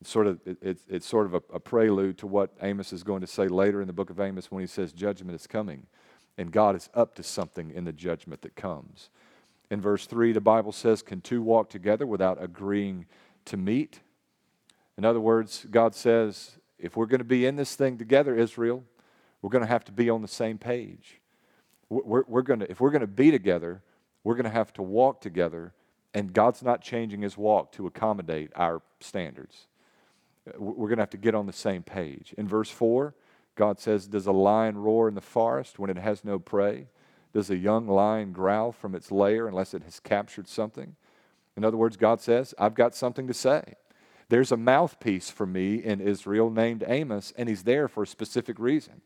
It's 0.02 0.10
sort 0.10 0.28
of, 0.28 0.42
it, 0.46 0.80
it's 0.90 1.06
sort 1.06 1.28
of 1.28 1.36
a, 1.36 1.42
a 1.54 1.62
prelude 1.62 2.18
to 2.18 2.28
what 2.28 2.52
Amos 2.62 2.92
is 2.92 3.04
going 3.04 3.22
to 3.22 3.28
say 3.28 3.48
later 3.48 3.80
in 3.80 3.88
the 3.88 3.94
book 3.94 4.10
of 4.10 4.20
Amos 4.20 4.52
when 4.52 4.60
he 4.60 4.68
says 4.68 4.92
judgment 4.92 5.34
is 5.34 5.48
coming 5.48 5.88
And 6.38 6.52
God 6.52 6.76
is 6.76 6.90
up 6.94 7.16
to 7.16 7.24
something 7.24 7.72
in 7.72 7.86
the 7.86 7.94
judgment 7.94 8.42
that 8.42 8.58
comes. 8.58 9.10
In 9.72 9.80
verse 9.80 10.06
3, 10.08 10.34
the 10.34 10.42
Bible 10.42 10.74
says, 10.74 11.02
Can 11.02 11.22
two 11.22 11.42
walk 11.42 11.70
together 11.70 12.06
without 12.06 12.44
agreeing 12.44 13.06
to 13.46 13.56
meet? 13.56 14.02
In 14.98 15.06
other 15.06 15.22
words, 15.22 15.66
God 15.72 15.96
says, 15.96 16.58
If 16.78 16.98
we're 16.98 17.06
going 17.06 17.20
to 17.20 17.24
be 17.24 17.46
in 17.46 17.56
this 17.56 17.78
thing 17.78 17.98
together, 17.98 18.36
Israel, 18.36 18.84
we're 19.44 19.50
going 19.50 19.62
to 19.62 19.68
have 19.68 19.84
to 19.84 19.92
be 19.92 20.10
on 20.10 20.22
the 20.22 20.28
same 20.28 20.58
page. 20.58 21.20
We're, 21.90 22.24
we're 22.28 22.42
going 22.42 22.62
to, 22.62 22.72
if 22.72 22.80
we're 22.80 22.92
going 22.92 23.02
to 23.02 23.08
be 23.08 23.30
together, 23.30 23.84
we're 24.24 24.36
going 24.36 24.46
to 24.46 24.50
have 24.50 24.72
to 24.74 24.82
walk 24.82 25.20
together, 25.20 25.74
and 26.14 26.32
God's 26.34 26.64
not 26.64 26.82
changing 26.82 27.22
his 27.22 27.38
walk 27.38 27.74
to 27.74 27.86
accommodate 27.86 28.52
our 28.56 28.82
standards. 29.02 29.68
We're 30.58 30.88
going 30.88 30.98
to 30.98 31.04
have 31.04 31.10
to 31.12 31.18
get 31.18 31.36
on 31.36 31.46
the 31.46 31.54
same 31.54 31.84
page. 31.84 32.34
In 32.38 32.48
verse 32.48 32.70
4, 32.70 33.14
God 33.56 33.82
says, 33.82 34.08
Does 34.08 34.28
a 34.28 34.32
lion 34.32 34.78
roar 34.78 35.10
in 35.10 35.14
the 35.14 35.22
forest 35.22 35.78
when 35.78 35.90
it 35.90 35.98
has 35.98 36.24
no 36.24 36.40
prey? 36.40 36.88
Does 37.34 37.50
a 37.50 37.58
young 37.58 37.86
lion 37.86 38.32
growl 38.32 38.72
from 38.72 38.96
its 38.96 39.12
lair 39.12 39.48
unless 39.48 39.74
it 39.74 39.84
has 39.84 40.00
captured 40.00 40.48
something? 40.48 40.96
In 41.58 41.66
other 41.66 41.78
words, 41.78 41.98
God 41.98 42.22
says, 42.22 42.54
I've 42.58 42.76
got 42.76 42.96
something 42.96 43.28
to 43.28 43.34
say. 43.34 43.76
There's 44.30 44.54
a 44.54 44.58
mouthpiece 44.58 45.30
for 45.30 45.46
me 45.46 45.76
in 45.76 46.00
Israel 46.00 46.50
named 46.50 46.86
Amos, 46.88 47.34
and 47.38 47.50
he's 47.50 47.64
there 47.64 47.90
for 47.90 48.04
a 48.04 48.08
specific 48.08 48.58
reason. 48.58 49.02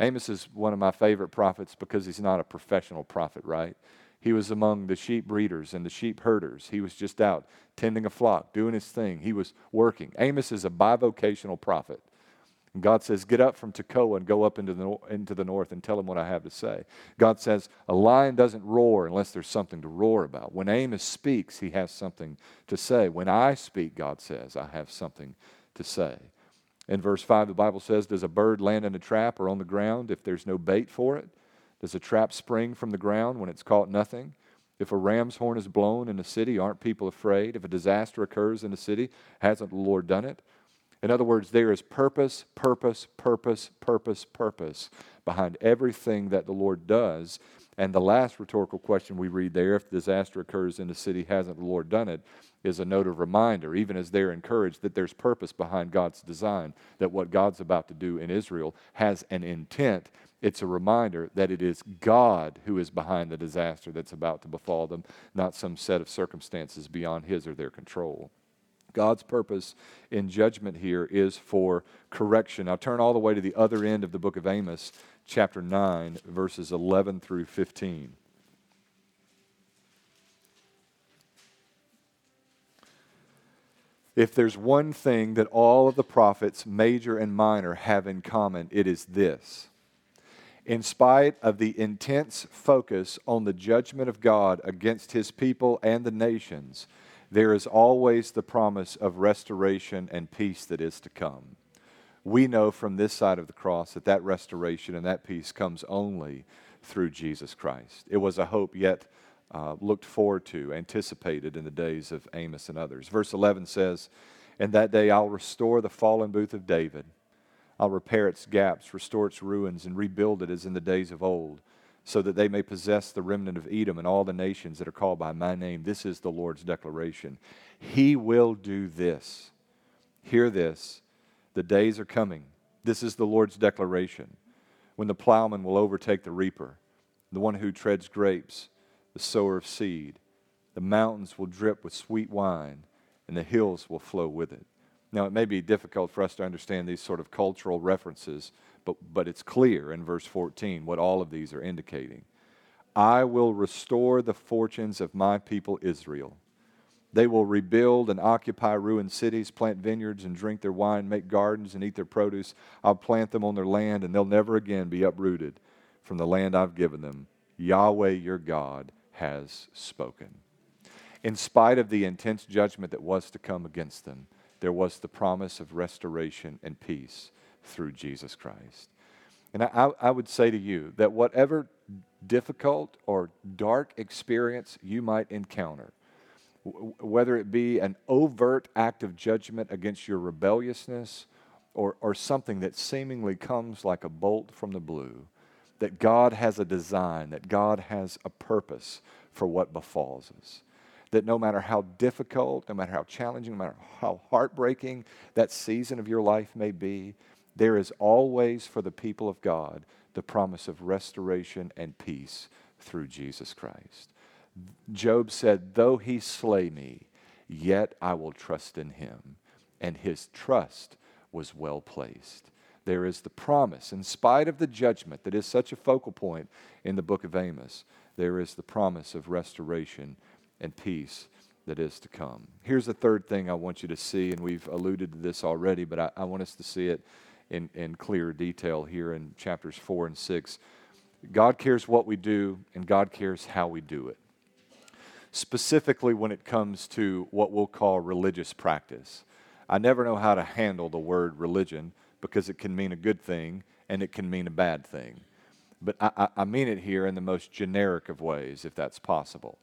Amos 0.00 0.28
is 0.28 0.48
one 0.52 0.72
of 0.72 0.78
my 0.78 0.90
favorite 0.90 1.30
prophets 1.30 1.74
because 1.74 2.06
he's 2.06 2.20
not 2.20 2.40
a 2.40 2.44
professional 2.44 3.04
prophet, 3.04 3.44
right? 3.44 3.76
He 4.20 4.32
was 4.32 4.50
among 4.50 4.86
the 4.86 4.96
sheep 4.96 5.26
breeders 5.26 5.74
and 5.74 5.84
the 5.84 5.90
sheep 5.90 6.20
herders. 6.20 6.68
He 6.70 6.80
was 6.80 6.94
just 6.94 7.20
out 7.20 7.46
tending 7.76 8.04
a 8.04 8.10
flock, 8.10 8.52
doing 8.52 8.74
his 8.74 8.86
thing. 8.86 9.20
He 9.20 9.32
was 9.32 9.54
working. 9.72 10.12
Amos 10.18 10.50
is 10.50 10.64
a 10.64 10.70
bivocational 10.70 11.60
prophet. 11.60 12.02
And 12.74 12.82
God 12.82 13.02
says, 13.02 13.24
Get 13.24 13.40
up 13.40 13.56
from 13.56 13.72
Tekoa 13.72 14.18
and 14.18 14.26
go 14.26 14.42
up 14.42 14.58
into 14.58 14.74
the, 14.74 14.96
into 15.08 15.34
the 15.34 15.44
north 15.44 15.72
and 15.72 15.82
tell 15.82 15.98
him 15.98 16.06
what 16.06 16.18
I 16.18 16.26
have 16.26 16.42
to 16.44 16.50
say. 16.50 16.84
God 17.18 17.40
says, 17.40 17.68
A 17.88 17.94
lion 17.94 18.34
doesn't 18.34 18.64
roar 18.64 19.06
unless 19.06 19.30
there's 19.30 19.48
something 19.48 19.80
to 19.82 19.88
roar 19.88 20.24
about. 20.24 20.54
When 20.54 20.68
Amos 20.68 21.02
speaks, 21.02 21.60
he 21.60 21.70
has 21.70 21.90
something 21.90 22.36
to 22.66 22.76
say. 22.76 23.08
When 23.08 23.28
I 23.28 23.54
speak, 23.54 23.94
God 23.94 24.20
says, 24.20 24.56
I 24.56 24.68
have 24.72 24.90
something 24.90 25.34
to 25.74 25.84
say. 25.84 26.18
In 26.88 27.02
verse 27.02 27.22
5, 27.22 27.48
the 27.48 27.54
Bible 27.54 27.80
says, 27.80 28.06
Does 28.06 28.22
a 28.22 28.28
bird 28.28 28.60
land 28.60 28.84
in 28.84 28.94
a 28.94 28.98
trap 28.98 29.38
or 29.38 29.48
on 29.48 29.58
the 29.58 29.64
ground 29.64 30.10
if 30.10 30.22
there's 30.22 30.46
no 30.46 30.56
bait 30.56 30.88
for 30.88 31.16
it? 31.16 31.28
Does 31.80 31.94
a 31.94 32.00
trap 32.00 32.32
spring 32.32 32.74
from 32.74 32.90
the 32.90 32.98
ground 32.98 33.38
when 33.38 33.50
it's 33.50 33.62
caught 33.62 33.90
nothing? 33.90 34.34
If 34.78 34.90
a 34.92 34.96
ram's 34.96 35.36
horn 35.36 35.58
is 35.58 35.68
blown 35.68 36.08
in 36.08 36.18
a 36.18 36.24
city, 36.24 36.58
aren't 36.58 36.80
people 36.80 37.08
afraid? 37.08 37.56
If 37.56 37.64
a 37.64 37.68
disaster 37.68 38.22
occurs 38.22 38.64
in 38.64 38.72
a 38.72 38.76
city, 38.76 39.10
hasn't 39.40 39.70
the 39.70 39.76
Lord 39.76 40.06
done 40.06 40.24
it? 40.24 40.40
In 41.02 41.10
other 41.10 41.24
words, 41.24 41.50
there 41.50 41.70
is 41.70 41.82
purpose, 41.82 42.44
purpose, 42.54 43.06
purpose, 43.16 43.70
purpose, 43.80 44.24
purpose 44.24 44.90
behind 45.28 45.58
everything 45.60 46.30
that 46.30 46.46
the 46.46 46.52
Lord 46.52 46.86
does. 46.86 47.38
And 47.76 47.94
the 47.94 48.00
last 48.00 48.40
rhetorical 48.40 48.78
question 48.78 49.18
we 49.18 49.28
read 49.28 49.52
there, 49.52 49.76
if 49.76 49.90
disaster 49.90 50.40
occurs 50.40 50.78
in 50.78 50.88
the 50.88 50.94
city, 50.94 51.26
hasn't 51.28 51.58
the 51.58 51.64
Lord 51.66 51.90
done 51.90 52.08
it, 52.08 52.22
is 52.64 52.80
a 52.80 52.86
note 52.86 53.06
of 53.06 53.18
reminder, 53.18 53.74
even 53.74 53.94
as 53.94 54.10
they're 54.10 54.32
encouraged 54.32 54.80
that 54.80 54.94
there's 54.94 55.12
purpose 55.12 55.52
behind 55.52 55.90
God's 55.90 56.22
design, 56.22 56.72
that 56.96 57.12
what 57.12 57.30
God's 57.30 57.60
about 57.60 57.88
to 57.88 57.94
do 57.94 58.16
in 58.16 58.30
Israel 58.30 58.74
has 58.94 59.22
an 59.28 59.44
intent. 59.44 60.08
It's 60.40 60.62
a 60.62 60.66
reminder 60.66 61.28
that 61.34 61.50
it 61.50 61.60
is 61.60 61.82
God 62.00 62.58
who 62.64 62.78
is 62.78 62.88
behind 62.88 63.30
the 63.30 63.36
disaster 63.36 63.92
that's 63.92 64.12
about 64.12 64.40
to 64.42 64.48
befall 64.48 64.86
them, 64.86 65.04
not 65.34 65.54
some 65.54 65.76
set 65.76 66.00
of 66.00 66.08
circumstances 66.08 66.88
beyond 66.88 67.26
his 67.26 67.46
or 67.46 67.54
their 67.54 67.70
control. 67.70 68.30
God's 68.94 69.22
purpose 69.22 69.74
in 70.10 70.30
judgment 70.30 70.78
here 70.78 71.04
is 71.04 71.36
for 71.36 71.84
correction. 72.10 72.66
Now 72.66 72.76
turn 72.76 72.98
all 72.98 73.12
the 73.12 73.18
way 73.18 73.34
to 73.34 73.40
the 73.40 73.54
other 73.54 73.84
end 73.84 74.02
of 74.02 74.12
the 74.12 74.18
book 74.18 74.36
of 74.36 74.46
Amos, 74.46 74.92
chapter 75.28 75.60
9, 75.60 76.18
verses 76.24 76.72
11 76.72 77.20
through 77.20 77.44
15. 77.44 78.14
If 84.16 84.34
there's 84.34 84.56
one 84.56 84.92
thing 84.92 85.34
that 85.34 85.46
all 85.48 85.86
of 85.86 85.94
the 85.94 86.02
prophets, 86.02 86.64
major 86.66 87.18
and 87.18 87.36
minor, 87.36 87.74
have 87.74 88.06
in 88.06 88.22
common, 88.22 88.68
it 88.72 88.86
is 88.86 89.04
this. 89.04 89.68
In 90.64 90.82
spite 90.82 91.36
of 91.42 91.58
the 91.58 91.78
intense 91.78 92.46
focus 92.50 93.18
on 93.28 93.44
the 93.44 93.52
judgment 93.52 94.08
of 94.08 94.20
God 94.20 94.62
against 94.64 95.12
his 95.12 95.30
people 95.30 95.78
and 95.82 96.04
the 96.04 96.10
nations, 96.10 96.88
there 97.30 97.52
is 97.52 97.66
always 97.66 98.30
the 98.30 98.42
promise 98.42 98.96
of 98.96 99.18
restoration 99.18 100.08
and 100.10 100.30
peace 100.30 100.64
that 100.64 100.80
is 100.80 100.98
to 101.00 101.10
come. 101.10 101.57
We 102.28 102.46
know 102.46 102.70
from 102.70 102.96
this 102.96 103.14
side 103.14 103.38
of 103.38 103.46
the 103.46 103.54
cross 103.54 103.94
that 103.94 104.04
that 104.04 104.22
restoration 104.22 104.94
and 104.94 105.06
that 105.06 105.24
peace 105.24 105.50
comes 105.50 105.82
only 105.88 106.44
through 106.82 107.08
Jesus 107.08 107.54
Christ. 107.54 108.04
It 108.06 108.18
was 108.18 108.36
a 108.36 108.44
hope 108.44 108.76
yet 108.76 109.06
uh, 109.50 109.76
looked 109.80 110.04
forward 110.04 110.44
to, 110.46 110.74
anticipated 110.74 111.56
in 111.56 111.64
the 111.64 111.70
days 111.70 112.12
of 112.12 112.28
Amos 112.34 112.68
and 112.68 112.76
others. 112.76 113.08
Verse 113.08 113.32
11 113.32 113.64
says, 113.64 114.10
In 114.58 114.72
that 114.72 114.90
day 114.90 115.08
I'll 115.08 115.30
restore 115.30 115.80
the 115.80 115.88
fallen 115.88 116.30
booth 116.30 116.52
of 116.52 116.66
David. 116.66 117.06
I'll 117.80 117.88
repair 117.88 118.28
its 118.28 118.44
gaps, 118.44 118.92
restore 118.92 119.28
its 119.28 119.42
ruins, 119.42 119.86
and 119.86 119.96
rebuild 119.96 120.42
it 120.42 120.50
as 120.50 120.66
in 120.66 120.74
the 120.74 120.82
days 120.82 121.10
of 121.10 121.22
old 121.22 121.62
so 122.04 122.20
that 122.20 122.36
they 122.36 122.48
may 122.48 122.60
possess 122.60 123.10
the 123.10 123.22
remnant 123.22 123.56
of 123.56 123.66
Edom 123.72 123.96
and 123.96 124.06
all 124.06 124.24
the 124.24 124.34
nations 124.34 124.78
that 124.78 124.88
are 124.88 124.92
called 124.92 125.18
by 125.18 125.32
my 125.32 125.54
name. 125.54 125.82
This 125.82 126.04
is 126.04 126.20
the 126.20 126.30
Lord's 126.30 126.62
declaration. 126.62 127.38
He 127.78 128.16
will 128.16 128.52
do 128.52 128.86
this. 128.86 129.50
Hear 130.22 130.50
this. 130.50 131.00
The 131.58 131.64
days 131.64 131.98
are 131.98 132.04
coming. 132.04 132.44
This 132.84 133.02
is 133.02 133.16
the 133.16 133.26
Lord's 133.26 133.56
declaration. 133.56 134.36
When 134.94 135.08
the 135.08 135.14
plowman 135.16 135.64
will 135.64 135.76
overtake 135.76 136.22
the 136.22 136.30
reaper, 136.30 136.78
the 137.32 137.40
one 137.40 137.56
who 137.56 137.72
treads 137.72 138.06
grapes, 138.06 138.68
the 139.12 139.18
sower 139.18 139.56
of 139.56 139.66
seed. 139.66 140.20
The 140.74 140.80
mountains 140.80 141.36
will 141.36 141.46
drip 141.46 141.82
with 141.82 141.92
sweet 141.92 142.30
wine, 142.30 142.84
and 143.26 143.36
the 143.36 143.42
hills 143.42 143.90
will 143.90 143.98
flow 143.98 144.28
with 144.28 144.52
it. 144.52 144.66
Now, 145.10 145.26
it 145.26 145.32
may 145.32 145.46
be 145.46 145.60
difficult 145.60 146.12
for 146.12 146.22
us 146.22 146.36
to 146.36 146.44
understand 146.44 146.86
these 146.86 147.00
sort 147.00 147.18
of 147.18 147.32
cultural 147.32 147.80
references 147.80 148.52
but, 148.84 148.94
but 149.12 149.26
it's 149.26 149.42
clear 149.42 149.92
in 149.92 150.04
verse 150.04 150.26
14 150.26 150.86
what 150.86 151.00
all 151.00 151.20
of 151.20 151.30
these 151.30 151.52
are 151.52 151.60
indicating. 151.60 152.24
I 152.94 153.24
will 153.24 153.52
restore 153.52 154.22
the 154.22 154.32
fortunes 154.32 155.00
of 155.00 155.12
my 155.12 155.38
people 155.38 155.80
Israel. 155.82 156.36
They 157.12 157.26
will 157.26 157.46
rebuild 157.46 158.10
and 158.10 158.20
occupy 158.20 158.74
ruined 158.74 159.12
cities, 159.12 159.50
plant 159.50 159.78
vineyards 159.78 160.24
and 160.24 160.36
drink 160.36 160.60
their 160.60 160.72
wine, 160.72 161.08
make 161.08 161.26
gardens 161.26 161.74
and 161.74 161.82
eat 161.82 161.94
their 161.94 162.04
produce. 162.04 162.54
I'll 162.84 162.94
plant 162.94 163.30
them 163.30 163.44
on 163.44 163.54
their 163.54 163.66
land, 163.66 164.04
and 164.04 164.14
they'll 164.14 164.24
never 164.24 164.56
again 164.56 164.88
be 164.88 165.02
uprooted 165.02 165.58
from 166.02 166.18
the 166.18 166.26
land 166.26 166.54
I've 166.54 166.74
given 166.74 167.00
them. 167.00 167.26
Yahweh 167.56 168.10
your 168.10 168.38
God 168.38 168.92
has 169.12 169.68
spoken. 169.72 170.38
In 171.24 171.34
spite 171.34 171.78
of 171.78 171.90
the 171.90 172.04
intense 172.04 172.44
judgment 172.44 172.92
that 172.92 173.02
was 173.02 173.30
to 173.30 173.38
come 173.38 173.66
against 173.66 174.04
them, 174.04 174.26
there 174.60 174.72
was 174.72 174.98
the 174.98 175.08
promise 175.08 175.60
of 175.60 175.74
restoration 175.74 176.58
and 176.62 176.78
peace 176.78 177.30
through 177.62 177.92
Jesus 177.92 178.34
Christ. 178.34 178.90
And 179.52 179.62
I, 179.62 179.90
I 180.00 180.10
would 180.10 180.28
say 180.28 180.50
to 180.50 180.58
you 180.58 180.92
that 180.96 181.12
whatever 181.12 181.68
difficult 182.26 182.96
or 183.06 183.30
dark 183.56 183.94
experience 183.96 184.78
you 184.82 185.00
might 185.00 185.30
encounter, 185.30 185.92
whether 186.64 187.36
it 187.36 187.50
be 187.50 187.78
an 187.78 187.96
overt 188.08 188.68
act 188.76 189.02
of 189.02 189.16
judgment 189.16 189.70
against 189.70 190.08
your 190.08 190.18
rebelliousness 190.18 191.26
or, 191.74 191.96
or 192.00 192.14
something 192.14 192.60
that 192.60 192.76
seemingly 192.76 193.36
comes 193.36 193.84
like 193.84 194.04
a 194.04 194.08
bolt 194.08 194.50
from 194.52 194.72
the 194.72 194.80
blue, 194.80 195.26
that 195.78 195.98
God 195.98 196.32
has 196.32 196.58
a 196.58 196.64
design, 196.64 197.30
that 197.30 197.48
God 197.48 197.80
has 197.80 198.18
a 198.24 198.30
purpose 198.30 199.00
for 199.32 199.46
what 199.46 199.72
befalls 199.72 200.32
us. 200.40 200.62
That 201.10 201.24
no 201.24 201.38
matter 201.38 201.60
how 201.60 201.82
difficult, 201.96 202.68
no 202.68 202.74
matter 202.74 202.92
how 202.92 203.04
challenging, 203.04 203.52
no 203.52 203.58
matter 203.58 203.76
how 204.00 204.20
heartbreaking 204.30 205.04
that 205.34 205.52
season 205.52 205.98
of 205.98 206.08
your 206.08 206.20
life 206.20 206.54
may 206.54 206.70
be, 206.70 207.14
there 207.56 207.78
is 207.78 207.92
always 207.98 208.66
for 208.66 208.82
the 208.82 208.90
people 208.90 209.28
of 209.28 209.40
God 209.40 209.84
the 210.14 210.22
promise 210.22 210.66
of 210.66 210.82
restoration 210.82 211.72
and 211.76 211.96
peace 211.96 212.48
through 212.80 213.06
Jesus 213.06 213.54
Christ. 213.54 214.12
Job 214.92 215.30
said, 215.30 215.74
Though 215.74 215.96
he 215.96 216.20
slay 216.20 216.70
me, 216.70 217.02
yet 217.48 217.94
I 218.00 218.14
will 218.14 218.32
trust 218.32 218.78
in 218.78 218.90
him. 218.90 219.36
And 219.80 219.96
his 219.96 220.28
trust 220.32 220.96
was 221.32 221.54
well 221.54 221.80
placed. 221.80 222.50
There 222.84 223.04
is 223.04 223.20
the 223.20 223.30
promise, 223.30 223.92
in 223.92 224.02
spite 224.02 224.48
of 224.48 224.58
the 224.58 224.66
judgment 224.66 225.24
that 225.24 225.34
is 225.34 225.44
such 225.44 225.72
a 225.72 225.76
focal 225.76 226.10
point 226.10 226.48
in 226.84 226.96
the 226.96 227.02
book 227.02 227.22
of 227.22 227.36
Amos, 227.36 227.84
there 228.16 228.40
is 228.40 228.54
the 228.54 228.62
promise 228.62 229.14
of 229.14 229.28
restoration 229.28 230.16
and 230.58 230.74
peace 230.74 231.28
that 231.66 231.78
is 231.78 232.00
to 232.00 232.08
come. 232.08 232.48
Here's 232.62 232.86
the 232.86 232.94
third 232.94 233.26
thing 233.26 233.50
I 233.50 233.54
want 233.54 233.82
you 233.82 233.88
to 233.88 233.96
see, 233.96 234.32
and 234.32 234.40
we've 234.40 234.66
alluded 234.68 235.12
to 235.12 235.18
this 235.18 235.44
already, 235.44 235.84
but 235.84 235.98
I, 235.98 236.10
I 236.16 236.24
want 236.24 236.42
us 236.42 236.54
to 236.54 236.62
see 236.62 236.88
it 236.88 237.02
in, 237.50 237.68
in 237.74 237.94
clear 237.94 238.32
detail 238.32 238.84
here 238.84 239.12
in 239.12 239.34
chapters 239.36 239.76
4 239.76 240.06
and 240.06 240.16
6. 240.16 240.58
God 241.30 241.58
cares 241.58 241.86
what 241.86 242.06
we 242.06 242.16
do, 242.16 242.58
and 242.74 242.86
God 242.86 243.12
cares 243.12 243.46
how 243.46 243.68
we 243.68 243.82
do 243.82 244.08
it. 244.08 244.16
Specifically, 245.30 246.14
when 246.14 246.32
it 246.32 246.44
comes 246.44 246.88
to 246.88 247.28
what 247.30 247.52
we'll 247.52 247.66
call 247.66 248.00
religious 248.00 248.52
practice. 248.52 249.24
I 249.68 249.78
never 249.78 250.04
know 250.04 250.16
how 250.16 250.34
to 250.34 250.42
handle 250.42 250.88
the 250.88 250.98
word 250.98 251.38
religion 251.38 251.92
because 252.20 252.48
it 252.48 252.58
can 252.58 252.74
mean 252.74 252.92
a 252.92 252.96
good 252.96 253.20
thing 253.20 253.62
and 253.88 254.02
it 254.02 254.12
can 254.12 254.30
mean 254.30 254.46
a 254.46 254.50
bad 254.50 254.86
thing. 254.86 255.20
but 255.80 255.96
I, 256.00 256.28
I 256.36 256.44
mean 256.44 256.68
it 256.68 256.80
here 256.80 257.06
in 257.06 257.14
the 257.14 257.20
most 257.20 257.52
generic 257.52 258.08
of 258.08 258.20
ways, 258.20 258.64
if 258.64 258.74
that's 258.74 258.98
possible. 258.98 259.58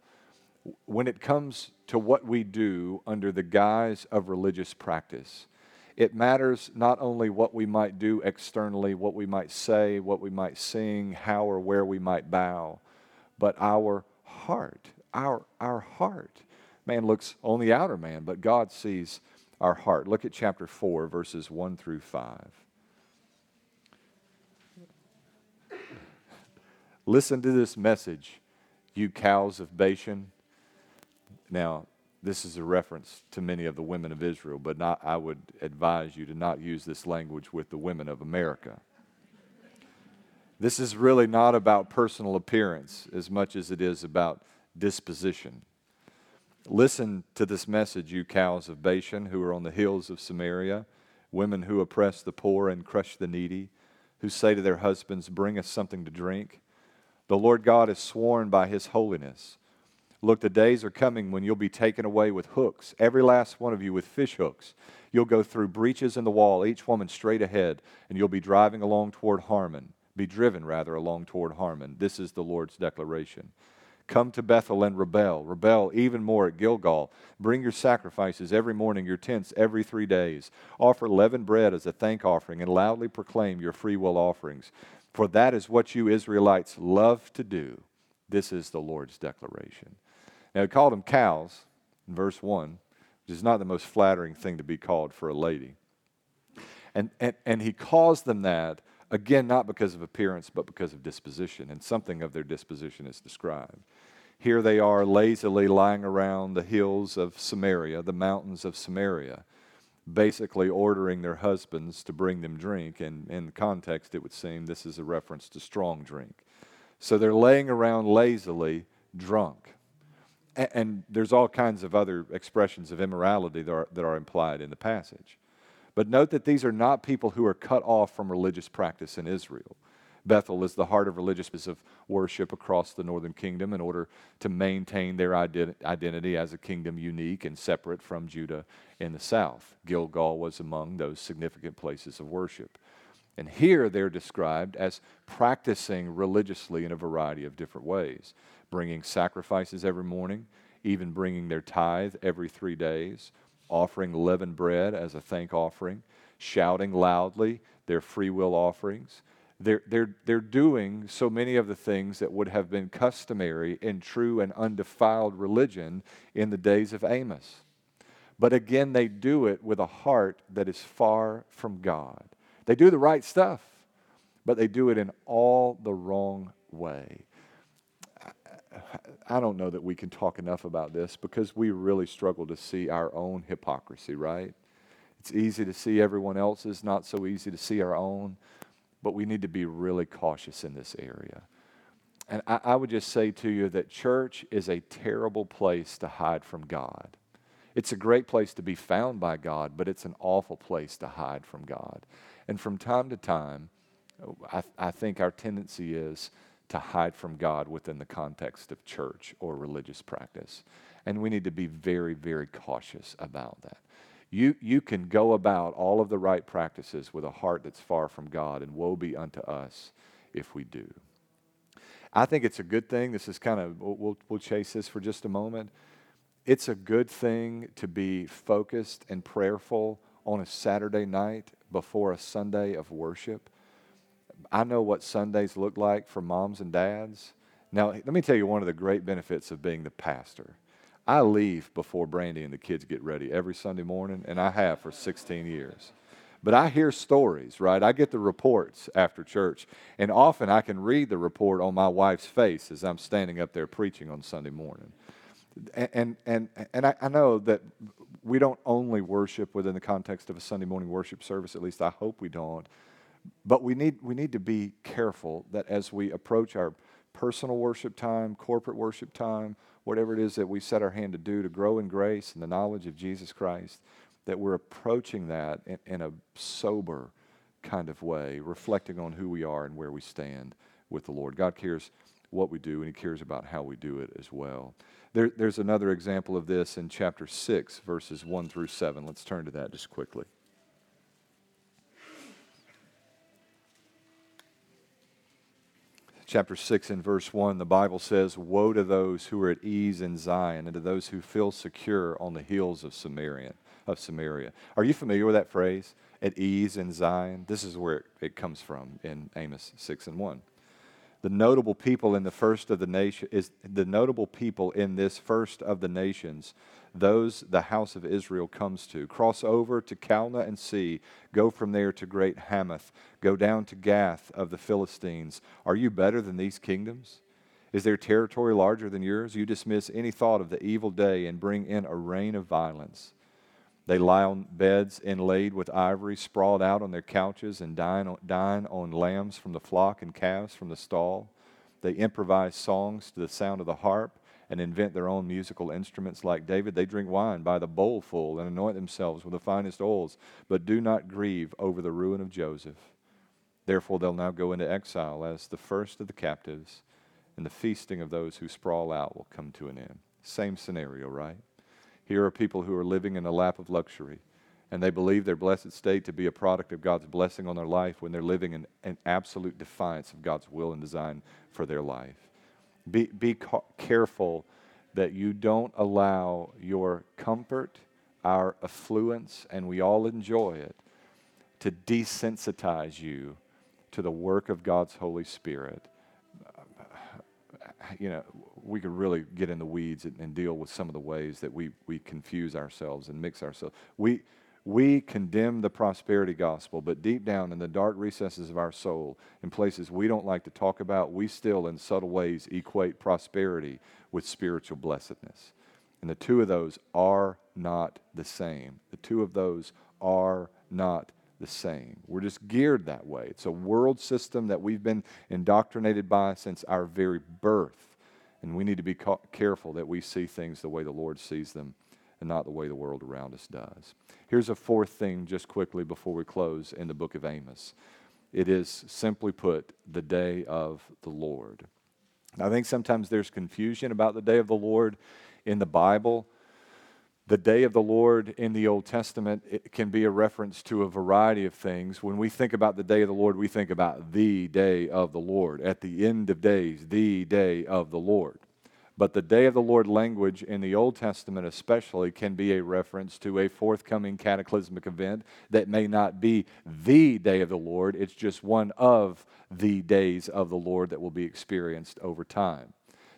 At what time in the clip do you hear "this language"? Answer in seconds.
36.84-37.54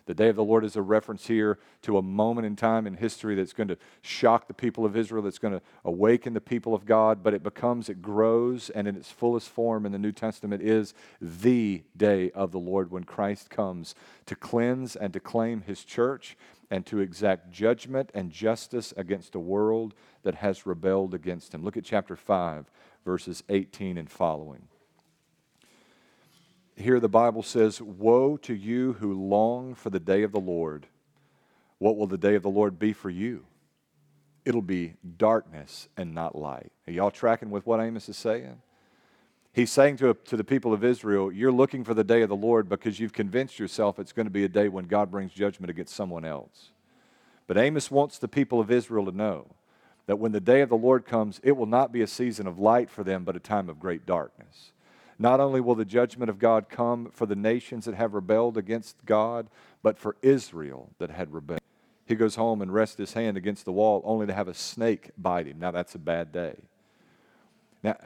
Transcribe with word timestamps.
The 0.08 0.14
day 0.14 0.30
of 0.30 0.36
the 0.36 0.42
Lord 0.42 0.64
is 0.64 0.74
a 0.74 0.80
reference 0.80 1.26
here 1.26 1.58
to 1.82 1.98
a 1.98 2.02
moment 2.02 2.46
in 2.46 2.56
time 2.56 2.86
in 2.86 2.94
history 2.94 3.34
that's 3.34 3.52
going 3.52 3.68
to 3.68 3.76
shock 4.00 4.48
the 4.48 4.54
people 4.54 4.86
of 4.86 4.96
Israel, 4.96 5.22
that's 5.22 5.38
going 5.38 5.52
to 5.52 5.60
awaken 5.84 6.32
the 6.32 6.40
people 6.40 6.74
of 6.74 6.86
God, 6.86 7.22
but 7.22 7.34
it 7.34 7.42
becomes, 7.42 7.90
it 7.90 8.00
grows, 8.00 8.70
and 8.70 8.88
in 8.88 8.96
its 8.96 9.10
fullest 9.10 9.50
form 9.50 9.84
in 9.84 9.92
the 9.92 9.98
New 9.98 10.12
Testament 10.12 10.62
is 10.62 10.94
the 11.20 11.82
day 11.94 12.30
of 12.30 12.52
the 12.52 12.58
Lord 12.58 12.90
when 12.90 13.04
Christ 13.04 13.50
comes 13.50 13.94
to 14.24 14.34
cleanse 14.34 14.96
and 14.96 15.12
to 15.12 15.20
claim 15.20 15.60
his 15.60 15.84
church 15.84 16.38
and 16.70 16.86
to 16.86 17.00
exact 17.00 17.50
judgment 17.50 18.10
and 18.14 18.30
justice 18.30 18.94
against 18.96 19.34
a 19.34 19.38
world 19.38 19.92
that 20.22 20.36
has 20.36 20.64
rebelled 20.64 21.12
against 21.12 21.52
him. 21.52 21.62
Look 21.62 21.76
at 21.76 21.84
chapter 21.84 22.16
5, 22.16 22.70
verses 23.04 23.42
18 23.50 23.98
and 23.98 24.10
following 24.10 24.68
here 26.80 27.00
the 27.00 27.08
Bible 27.08 27.42
says, 27.42 27.80
Woe 27.80 28.36
to 28.38 28.54
you 28.54 28.94
who 28.94 29.12
long 29.12 29.74
for 29.74 29.90
the 29.90 30.00
day 30.00 30.22
of 30.22 30.32
the 30.32 30.40
Lord. 30.40 30.86
What 31.78 31.96
will 31.96 32.06
the 32.06 32.18
day 32.18 32.34
of 32.34 32.42
the 32.42 32.50
Lord 32.50 32.78
be 32.78 32.92
for 32.92 33.10
you? 33.10 33.46
It'll 34.44 34.62
be 34.62 34.94
darkness 35.16 35.88
and 35.96 36.14
not 36.14 36.36
light. 36.36 36.72
Are 36.86 36.92
y'all 36.92 37.10
tracking 37.10 37.50
with 37.50 37.66
what 37.66 37.80
Amos 37.80 38.08
is 38.08 38.16
saying? 38.16 38.60
He's 39.52 39.70
saying 39.70 39.96
to, 39.98 40.14
to 40.14 40.36
the 40.36 40.44
people 40.44 40.72
of 40.72 40.84
Israel, 40.84 41.32
You're 41.32 41.52
looking 41.52 41.84
for 41.84 41.94
the 41.94 42.04
day 42.04 42.22
of 42.22 42.28
the 42.28 42.36
Lord 42.36 42.68
because 42.68 43.00
you've 43.00 43.12
convinced 43.12 43.58
yourself 43.58 43.98
it's 43.98 44.12
going 44.12 44.26
to 44.26 44.30
be 44.30 44.44
a 44.44 44.48
day 44.48 44.68
when 44.68 44.86
God 44.86 45.10
brings 45.10 45.32
judgment 45.32 45.70
against 45.70 45.94
someone 45.94 46.24
else. 46.24 46.70
But 47.46 47.58
Amos 47.58 47.90
wants 47.90 48.18
the 48.18 48.28
people 48.28 48.60
of 48.60 48.70
Israel 48.70 49.06
to 49.06 49.12
know 49.12 49.48
that 50.06 50.18
when 50.18 50.32
the 50.32 50.40
day 50.40 50.60
of 50.60 50.68
the 50.68 50.76
Lord 50.76 51.04
comes, 51.04 51.40
it 51.42 51.52
will 51.52 51.66
not 51.66 51.92
be 51.92 52.02
a 52.02 52.06
season 52.06 52.46
of 52.46 52.58
light 52.58 52.88
for 52.88 53.04
them, 53.04 53.24
but 53.24 53.36
a 53.36 53.40
time 53.40 53.68
of 53.68 53.80
great 53.80 54.06
darkness. 54.06 54.72
Not 55.18 55.40
only 55.40 55.60
will 55.60 55.74
the 55.74 55.84
judgment 55.84 56.30
of 56.30 56.38
God 56.38 56.68
come 56.68 57.10
for 57.10 57.26
the 57.26 57.36
nations 57.36 57.84
that 57.86 57.94
have 57.94 58.14
rebelled 58.14 58.56
against 58.56 59.04
God, 59.04 59.48
but 59.82 59.98
for 59.98 60.16
Israel 60.22 60.90
that 60.98 61.10
had 61.10 61.32
rebelled. 61.32 61.60
He 62.06 62.14
goes 62.14 62.36
home 62.36 62.62
and 62.62 62.72
rests 62.72 62.96
his 62.96 63.12
hand 63.12 63.36
against 63.36 63.64
the 63.64 63.72
wall 63.72 64.00
only 64.04 64.26
to 64.26 64.32
have 64.32 64.48
a 64.48 64.54
snake 64.54 65.10
bite 65.18 65.46
him. 65.46 65.58
Now, 65.58 65.72
that's 65.72 65.94
a 65.94 65.98
bad 65.98 66.32
day. 66.32 66.56
Now, 67.82 67.96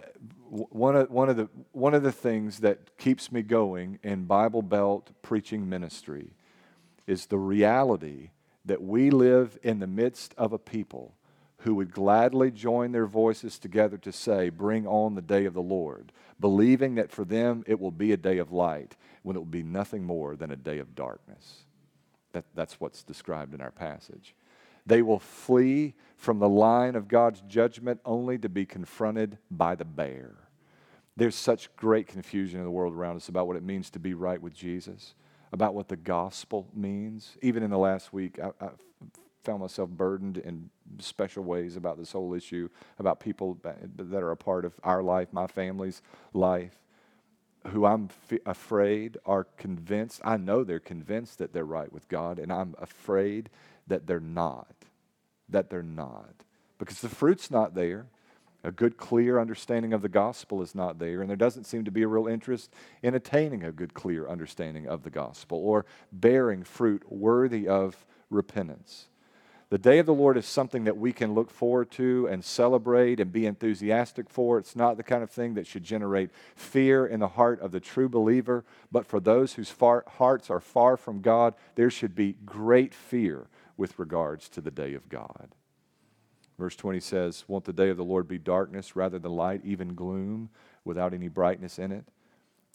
one 0.48 0.96
of, 0.96 1.10
one, 1.10 1.28
of 1.28 1.36
the, 1.36 1.48
one 1.72 1.94
of 1.94 2.02
the 2.02 2.12
things 2.12 2.58
that 2.60 2.96
keeps 2.98 3.30
me 3.30 3.42
going 3.42 3.98
in 4.02 4.24
Bible 4.24 4.62
Belt 4.62 5.10
preaching 5.22 5.68
ministry 5.68 6.32
is 7.06 7.26
the 7.26 7.38
reality 7.38 8.30
that 8.64 8.82
we 8.82 9.10
live 9.10 9.58
in 9.62 9.78
the 9.78 9.86
midst 9.86 10.34
of 10.36 10.52
a 10.52 10.58
people 10.58 11.14
who 11.62 11.74
would 11.76 11.92
gladly 11.92 12.50
join 12.50 12.92
their 12.92 13.06
voices 13.06 13.58
together 13.58 13.96
to 13.96 14.12
say, 14.12 14.48
Bring 14.48 14.86
on 14.86 15.14
the 15.14 15.22
day 15.22 15.44
of 15.44 15.54
the 15.54 15.62
Lord, 15.62 16.12
believing 16.40 16.96
that 16.96 17.12
for 17.12 17.24
them 17.24 17.62
it 17.66 17.78
will 17.78 17.92
be 17.92 18.12
a 18.12 18.16
day 18.16 18.38
of 18.38 18.52
light 18.52 18.96
when 19.22 19.36
it 19.36 19.38
will 19.38 19.46
be 19.46 19.62
nothing 19.62 20.04
more 20.04 20.34
than 20.34 20.50
a 20.50 20.56
day 20.56 20.78
of 20.78 20.94
darkness. 20.94 21.64
That, 22.32 22.44
that's 22.54 22.80
what's 22.80 23.04
described 23.04 23.54
in 23.54 23.60
our 23.60 23.70
passage. 23.70 24.34
They 24.86 25.02
will 25.02 25.20
flee 25.20 25.94
from 26.16 26.40
the 26.40 26.48
line 26.48 26.96
of 26.96 27.06
God's 27.06 27.42
judgment 27.42 28.00
only 28.04 28.38
to 28.38 28.48
be 28.48 28.66
confronted 28.66 29.38
by 29.50 29.76
the 29.76 29.84
bear. 29.84 30.34
There's 31.16 31.36
such 31.36 31.74
great 31.76 32.08
confusion 32.08 32.58
in 32.58 32.64
the 32.64 32.70
world 32.70 32.94
around 32.94 33.16
us 33.16 33.28
about 33.28 33.46
what 33.46 33.56
it 33.56 33.62
means 33.62 33.90
to 33.90 34.00
be 34.00 34.14
right 34.14 34.40
with 34.40 34.54
Jesus, 34.54 35.14
about 35.52 35.74
what 35.74 35.88
the 35.88 35.96
gospel 35.96 36.68
means. 36.74 37.36
Even 37.42 37.62
in 37.62 37.70
the 37.70 37.78
last 37.78 38.12
week, 38.12 38.40
I, 38.40 38.50
I 38.64 38.70
found 39.42 39.60
myself 39.60 39.90
burdened 39.90 40.38
in 40.38 40.70
special 40.98 41.44
ways 41.44 41.76
about 41.76 41.98
this 41.98 42.12
whole 42.12 42.34
issue, 42.34 42.68
about 42.98 43.20
people 43.20 43.58
that 43.62 44.22
are 44.22 44.30
a 44.30 44.36
part 44.36 44.64
of 44.64 44.74
our 44.84 45.02
life, 45.02 45.32
my 45.32 45.46
family's 45.46 46.02
life, 46.32 46.78
who 47.68 47.84
I'm 47.84 48.08
f- 48.30 48.40
afraid 48.44 49.18
are 49.24 49.44
convinced, 49.44 50.20
I 50.24 50.36
know 50.36 50.64
they're 50.64 50.80
convinced 50.80 51.38
that 51.38 51.52
they're 51.52 51.64
right 51.64 51.92
with 51.92 52.08
God, 52.08 52.38
and 52.38 52.52
I'm 52.52 52.74
afraid 52.78 53.50
that 53.86 54.06
they're 54.06 54.20
not. 54.20 54.74
That 55.48 55.70
they're 55.70 55.82
not. 55.82 56.44
Because 56.78 57.00
the 57.00 57.08
fruit's 57.08 57.50
not 57.50 57.74
there. 57.74 58.06
A 58.64 58.70
good, 58.70 58.96
clear 58.96 59.40
understanding 59.40 59.92
of 59.92 60.02
the 60.02 60.08
gospel 60.08 60.62
is 60.62 60.72
not 60.72 61.00
there, 61.00 61.20
and 61.20 61.28
there 61.28 61.36
doesn't 61.36 61.64
seem 61.64 61.84
to 61.84 61.90
be 61.90 62.02
a 62.02 62.08
real 62.08 62.28
interest 62.28 62.72
in 63.02 63.14
attaining 63.14 63.64
a 63.64 63.72
good, 63.72 63.92
clear 63.92 64.28
understanding 64.28 64.86
of 64.86 65.02
the 65.02 65.10
gospel 65.10 65.58
or 65.58 65.84
bearing 66.12 66.62
fruit 66.62 67.02
worthy 67.10 67.66
of 67.66 68.06
repentance. 68.30 69.08
The 69.72 69.78
day 69.78 69.98
of 70.00 70.04
the 70.04 70.12
Lord 70.12 70.36
is 70.36 70.44
something 70.44 70.84
that 70.84 70.98
we 70.98 71.14
can 71.14 71.32
look 71.32 71.50
forward 71.50 71.90
to 71.92 72.28
and 72.30 72.44
celebrate 72.44 73.20
and 73.20 73.32
be 73.32 73.46
enthusiastic 73.46 74.28
for. 74.28 74.58
It's 74.58 74.76
not 74.76 74.98
the 74.98 75.02
kind 75.02 75.22
of 75.22 75.30
thing 75.30 75.54
that 75.54 75.66
should 75.66 75.82
generate 75.82 76.28
fear 76.54 77.06
in 77.06 77.20
the 77.20 77.28
heart 77.28 77.58
of 77.62 77.72
the 77.72 77.80
true 77.80 78.10
believer, 78.10 78.66
but 78.90 79.06
for 79.06 79.18
those 79.18 79.54
whose 79.54 79.70
far, 79.70 80.04
hearts 80.18 80.50
are 80.50 80.60
far 80.60 80.98
from 80.98 81.22
God, 81.22 81.54
there 81.74 81.88
should 81.88 82.14
be 82.14 82.36
great 82.44 82.92
fear 82.92 83.46
with 83.78 83.98
regards 83.98 84.50
to 84.50 84.60
the 84.60 84.70
day 84.70 84.92
of 84.92 85.08
God. 85.08 85.54
Verse 86.58 86.76
20 86.76 87.00
says, 87.00 87.44
Won't 87.48 87.64
the 87.64 87.72
day 87.72 87.88
of 87.88 87.96
the 87.96 88.04
Lord 88.04 88.28
be 88.28 88.36
darkness 88.36 88.94
rather 88.94 89.18
than 89.18 89.32
light, 89.32 89.62
even 89.64 89.94
gloom 89.94 90.50
without 90.84 91.14
any 91.14 91.28
brightness 91.28 91.78
in 91.78 91.92
it? 91.92 92.04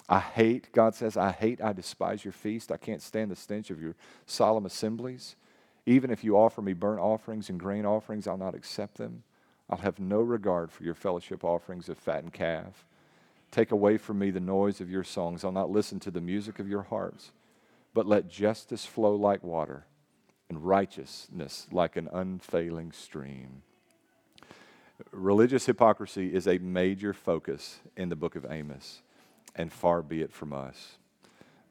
I 0.09 0.19
hate, 0.19 0.71
God 0.71 0.95
says, 0.95 1.15
I 1.15 1.31
hate, 1.31 1.61
I 1.61 1.73
despise 1.73 2.25
your 2.25 2.31
feast. 2.31 2.71
I 2.71 2.77
can't 2.77 3.03
stand 3.03 3.29
the 3.29 3.35
stench 3.35 3.69
of 3.69 3.79
your 3.79 3.93
solemn 4.25 4.65
assemblies. 4.65 5.35
Even 5.87 6.11
if 6.11 6.21
you 6.21 6.37
offer 6.37 6.61
me 6.61 6.73
burnt 6.73 6.99
offerings 6.99 7.49
and 7.49 7.57
grain 7.57 7.85
offerings, 7.85 8.27
I'll 8.27 8.37
not 8.37 8.53
accept 8.53 8.97
them. 8.97 9.23
I'll 9.69 9.77
have 9.77 9.99
no 9.99 10.19
regard 10.19 10.69
for 10.69 10.83
your 10.83 10.93
fellowship 10.93 11.45
offerings 11.45 11.87
of 11.87 11.97
fattened 11.97 12.33
calf. 12.33 12.85
Take 13.51 13.71
away 13.71 13.97
from 13.97 14.19
me 14.19 14.29
the 14.29 14.41
noise 14.41 14.81
of 14.81 14.91
your 14.91 15.05
songs. 15.05 15.45
I'll 15.45 15.53
not 15.53 15.71
listen 15.71 16.01
to 16.01 16.11
the 16.11 16.19
music 16.19 16.59
of 16.59 16.67
your 16.67 16.83
harps. 16.83 17.31
But 17.93 18.05
let 18.05 18.29
justice 18.29 18.85
flow 18.85 19.15
like 19.15 19.45
water 19.45 19.85
and 20.49 20.65
righteousness 20.65 21.67
like 21.71 21.95
an 21.95 22.09
unfailing 22.11 22.91
stream. 22.91 23.63
Religious 25.11 25.67
hypocrisy 25.67 26.33
is 26.33 26.47
a 26.47 26.57
major 26.57 27.13
focus 27.13 27.79
in 27.95 28.09
the 28.09 28.15
book 28.17 28.35
of 28.35 28.45
Amos, 28.49 29.03
and 29.55 29.71
far 29.71 30.01
be 30.01 30.21
it 30.21 30.33
from 30.33 30.51
us. 30.51 30.97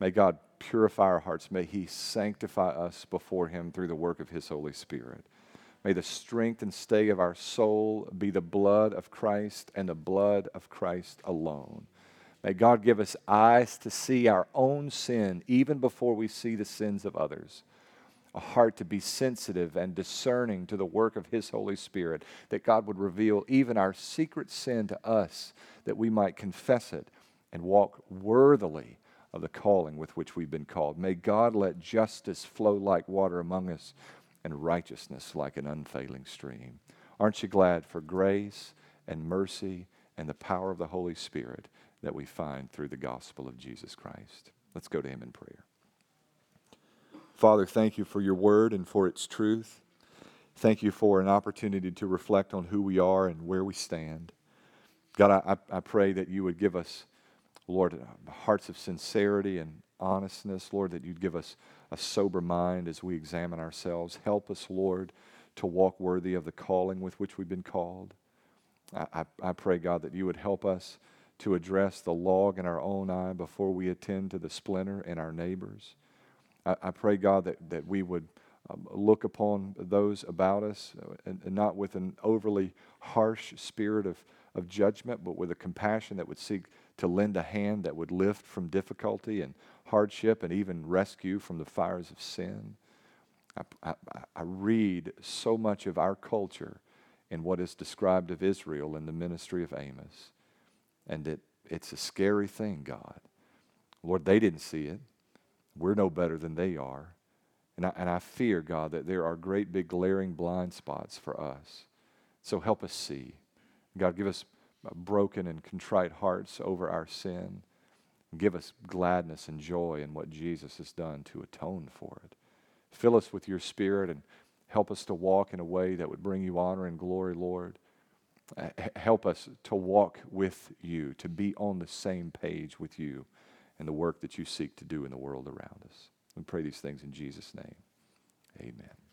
May 0.01 0.11
God 0.11 0.39
purify 0.59 1.05
our 1.05 1.21
hearts. 1.21 1.51
May 1.51 1.65
He 1.65 1.87
sanctify 1.87 2.69
us 2.71 3.05
before 3.05 3.49
Him 3.49 3.73
through 3.73 3.89
the 3.89 3.95
work 3.95 4.21
of 4.21 4.31
His 4.31 4.49
Holy 4.49 4.73
Spirit. 4.73 5.25
May 5.85 5.93
the 5.93 6.03
strength 6.03 6.63
and 6.63 6.75
stay 6.75 7.09
of 7.09 7.21
our 7.21 7.35
soul 7.35 8.09
be 8.17 8.31
the 8.31 8.41
blood 8.41 8.93
of 8.93 9.11
Christ 9.11 9.71
and 9.75 9.89
the 9.89 9.95
blood 9.95 10.49
of 10.55 10.69
Christ 10.69 11.21
alone. 11.25 11.87
May 12.43 12.55
God 12.55 12.83
give 12.83 13.01
us 13.01 13.17
eyes 13.27 13.79
to 13.79 13.91
see 13.91 14.29
our 14.29 14.47
own 14.55 14.91
sin 14.91 15.43
even 15.47 15.79
before 15.79 16.15
we 16.15 16.29
see 16.29 16.55
the 16.57 16.65
sins 16.65 17.05
of 17.05 17.17
others 17.17 17.63
a 18.37 18.41
heart 18.41 18.77
to 18.77 18.85
be 18.85 19.01
sensitive 19.01 19.77
and 19.77 19.95
discerning 19.95 20.67
to 20.67 20.77
the 20.77 20.85
work 20.85 21.17
of 21.17 21.27
His 21.27 21.49
Holy 21.49 21.75
Spirit, 21.75 22.23
that 22.51 22.63
God 22.63 22.87
would 22.87 22.99
reveal 22.99 23.45
even 23.49 23.79
our 23.79 23.95
secret 23.95 24.51
sin 24.51 24.87
to 24.89 25.07
us, 25.07 25.55
that 25.87 25.97
we 25.97 26.11
might 26.11 26.37
confess 26.37 26.93
it 26.93 27.09
and 27.51 27.63
walk 27.63 28.05
worthily 28.11 28.99
of 29.37 29.43
the 29.43 29.49
calling 29.49 29.97
with 29.97 30.17
which 30.17 30.35
we've 30.35 30.51
been 30.51 30.65
called. 30.65 30.99
May 30.99 31.15
God 31.15 31.55
let 31.55 31.79
justice 31.79 32.45
flow 32.45 32.75
like 32.75 33.09
water 33.09 33.39
among 33.39 33.71
us 33.71 33.95
and 34.43 34.65
righteousness 34.65 35.35
like 35.35 35.57
an 35.57 35.67
unfailing 35.67 36.25
stream. 36.25 36.81
Aren't 37.21 37.43
you 37.43 37.49
glad 37.49 37.87
for 37.87 38.01
grace 38.01 38.75
and 39.07 39.25
mercy 39.25 39.87
and 40.17 40.29
the 40.29 40.35
power 40.35 40.71
of 40.71 40.79
the 40.79 40.89
Holy 40.89 41.15
Spirit 41.15 41.69
that 42.03 42.15
we 42.15 42.25
find 42.25 42.71
through 42.71 42.89
the 42.89 42.97
gospel 42.97 43.49
of 43.49 43.59
Jesus 43.59 43.95
Christ? 43.95 44.51
Let's 44.75 44.89
go 44.89 45.01
to 45.01 45.09
Him 45.09 45.23
in 45.23 45.33
prayer. 45.33 45.65
Father, 47.35 47.67
thank 47.67 47.99
you 47.99 48.05
for 48.05 48.21
your 48.21 48.35
word 48.35 48.73
and 48.73 48.89
for 48.89 49.07
its 49.07 49.27
truth. 49.27 49.83
Thank 50.55 50.83
you 50.83 50.91
for 50.91 51.21
an 51.21 51.29
opportunity 51.29 51.91
to 51.91 52.07
reflect 52.07 52.55
on 52.55 52.65
who 52.65 52.81
we 52.81 52.99
are 52.99 53.27
and 53.29 53.47
where 53.47 53.63
we 53.63 53.75
stand. 53.75 54.33
God, 55.17 55.43
I, 55.47 55.57
I 55.71 55.81
pray 55.81 56.13
that 56.13 56.29
you 56.29 56.45
would 56.45 56.59
give 56.59 56.75
us, 56.75 57.05
Lord, 57.69 57.95
uh, 57.95 58.31
hearts 58.31 58.69
of 58.69 58.79
sincerity 58.79 59.59
and 59.59 59.83
honestness, 59.99 60.73
Lord, 60.73 60.91
that 60.93 61.05
you'd 61.05 61.21
give 61.21 61.35
us 61.35 61.57
a 61.91 61.97
sober 61.97 62.41
mind 62.41 62.89
as 62.89 63.03
we 63.03 63.15
examine 63.15 63.59
ourselves. 63.59 64.19
Help 64.25 64.51
us, 64.51 64.67
Lord, 64.69 65.13
to 65.57 65.67
walk 65.67 65.99
worthy 65.99 66.35
of 66.35 66.45
the 66.45 66.53
calling 66.53 67.01
with 67.01 67.19
which 67.19 67.39
we've 67.39 67.49
been 67.49 67.63
called. 67.63 68.15
I, 68.95 69.07
I, 69.13 69.25
I 69.43 69.53
pray, 69.53 69.79
God, 69.79 70.03
that 70.03 70.15
you 70.15 70.27
would 70.27 70.37
help 70.37 70.65
us 70.65 70.99
to 71.39 71.55
address 71.55 72.01
the 72.01 72.15
log 72.15 72.59
in 72.59 72.67
our 72.67 72.81
own 72.81 73.11
eye 73.11 73.33
before 73.33 73.73
we 73.73 73.89
attend 73.89 74.31
to 74.31 74.39
the 74.39 74.51
splinter 74.51 75.01
in 75.01 75.19
our 75.19 75.33
neighbors. 75.33 75.97
I, 76.65 76.77
I 76.83 76.91
pray, 76.91 77.17
God, 77.17 77.45
that, 77.45 77.57
that 77.71 77.87
we 77.87 78.03
would 78.03 78.29
um, 78.71 78.87
look 78.91 79.25
upon 79.25 79.75
those 79.79 80.25
about 80.27 80.63
us 80.63 80.95
uh, 81.01 81.15
and, 81.25 81.41
and, 81.45 81.55
not 81.55 81.77
with 81.77 81.95
an 81.95 82.17
overly 82.23 82.75
harsh 82.99 83.55
spirit 83.57 84.07
of, 84.07 84.25
of 84.55 84.69
judgment, 84.69 85.23
but 85.23 85.37
with 85.37 85.51
a 85.51 85.55
compassion 85.55 86.17
that 86.17 86.27
would 86.27 86.39
seek 86.39 86.65
to 86.99 87.07
lend 87.07 87.37
a 87.37 87.43
hand 87.43 87.85
that 87.85 87.97
would 87.97 88.11
lift 88.11 88.47
from 88.47 88.69
difficulty 88.69 89.43
and 89.43 89.55
hardship 89.87 90.43
and 90.43 90.53
even 90.53 90.87
rescue 90.87 91.39
from 91.39 91.59
the 91.59 91.65
fires 91.65 92.11
of 92.11 92.21
sin. 92.21 92.77
I, 93.57 93.91
I, 93.91 93.95
I 94.35 94.43
read 94.43 95.13
so 95.21 95.57
much 95.57 95.87
of 95.87 95.99
our 95.99 96.15
culture 96.15 96.81
in 97.31 97.43
what 97.43 97.61
is 97.61 97.75
described 97.75 98.31
of 98.31 98.43
Israel 98.43 98.97
in 98.97 99.07
the 99.07 99.13
ministry 99.13 99.63
of 99.63 99.73
Amos. 99.73 100.31
And 101.07 101.27
it, 101.27 101.41
it's 101.69 101.93
a 101.93 101.97
scary 101.97 102.47
thing, 102.47 102.83
God. 102.85 103.21
Lord, 104.03 104.25
they 104.25 104.39
didn't 104.39 104.61
see 104.61 104.87
it. 104.87 105.01
We're 105.77 105.95
no 105.95 106.11
better 106.11 106.39
than 106.39 106.55
they 106.55 106.77
are. 106.77 107.15
And 107.77 107.87
I, 107.87 107.93
and 107.97 108.09
I 108.09 108.19
fear, 108.19 108.63
God, 108.63 108.93
that 108.93 109.07
there 109.07 109.25
are 109.25 109.37
great 109.37 109.73
big 109.73 109.89
glaring 109.89 110.33
blind 110.33 110.73
spots 110.73 111.19
for 111.19 111.39
us. 111.39 111.85
So 112.43 112.61
help 112.61 112.83
us 112.83 112.93
see. 112.93 113.35
God, 113.99 114.17
give 114.17 114.27
us 114.27 114.45
broken 114.95 115.47
and 115.47 115.63
contrite 115.63 116.13
hearts 116.13 116.61
over 116.63 116.91
our 116.91 117.07
sin. 117.07 117.63
Give 118.37 118.55
us 118.55 118.73
gladness 118.87 119.49
and 119.49 119.61
joy 119.61 120.01
in 120.03 120.15
what 120.15 120.31
Jesus 120.31 120.79
has 120.79 120.93
done 120.93 121.23
to 121.25 121.41
atone 121.41 121.89
for 121.93 122.21
it. 122.25 122.35
Fill 122.91 123.17
us 123.17 123.33
with 123.33 123.49
your 123.49 123.59
spirit 123.59 124.11
and 124.11 124.23
help 124.69 124.91
us 124.91 125.05
to 125.07 125.15
walk 125.15 125.53
in 125.53 125.61
a 125.61 125.65
way 125.65 125.95
that 125.95 126.09
would 126.09 126.23
bring 126.23 126.43
you 126.43 126.59
honor 126.59 126.87
and 126.87 126.99
glory, 126.99 127.35
Lord. 127.35 127.79
Help 128.95 129.27
us 129.27 129.49
to 129.65 129.75
walk 129.75 130.21
with 130.31 130.73
you, 130.81 131.15
to 131.15 131.29
be 131.29 131.55
on 131.57 131.79
the 131.79 131.89
same 131.89 132.31
page 132.31 132.79
with 132.79 132.99
you 132.99 133.27
and 133.79 133.89
the 133.89 133.93
work 133.93 134.21
that 134.21 134.39
you 134.39 134.45
seek 134.45 134.77
to 134.77 134.85
do 134.85 135.05
in 135.05 135.11
the 135.11 135.17
world 135.17 135.47
around 135.47 135.83
us. 135.89 136.09
We 136.37 136.43
pray 136.43 136.63
these 136.63 136.81
things 136.81 137.03
in 137.03 137.13
Jesus' 137.13 137.53
name. 137.55 137.75
Amen. 138.61 139.06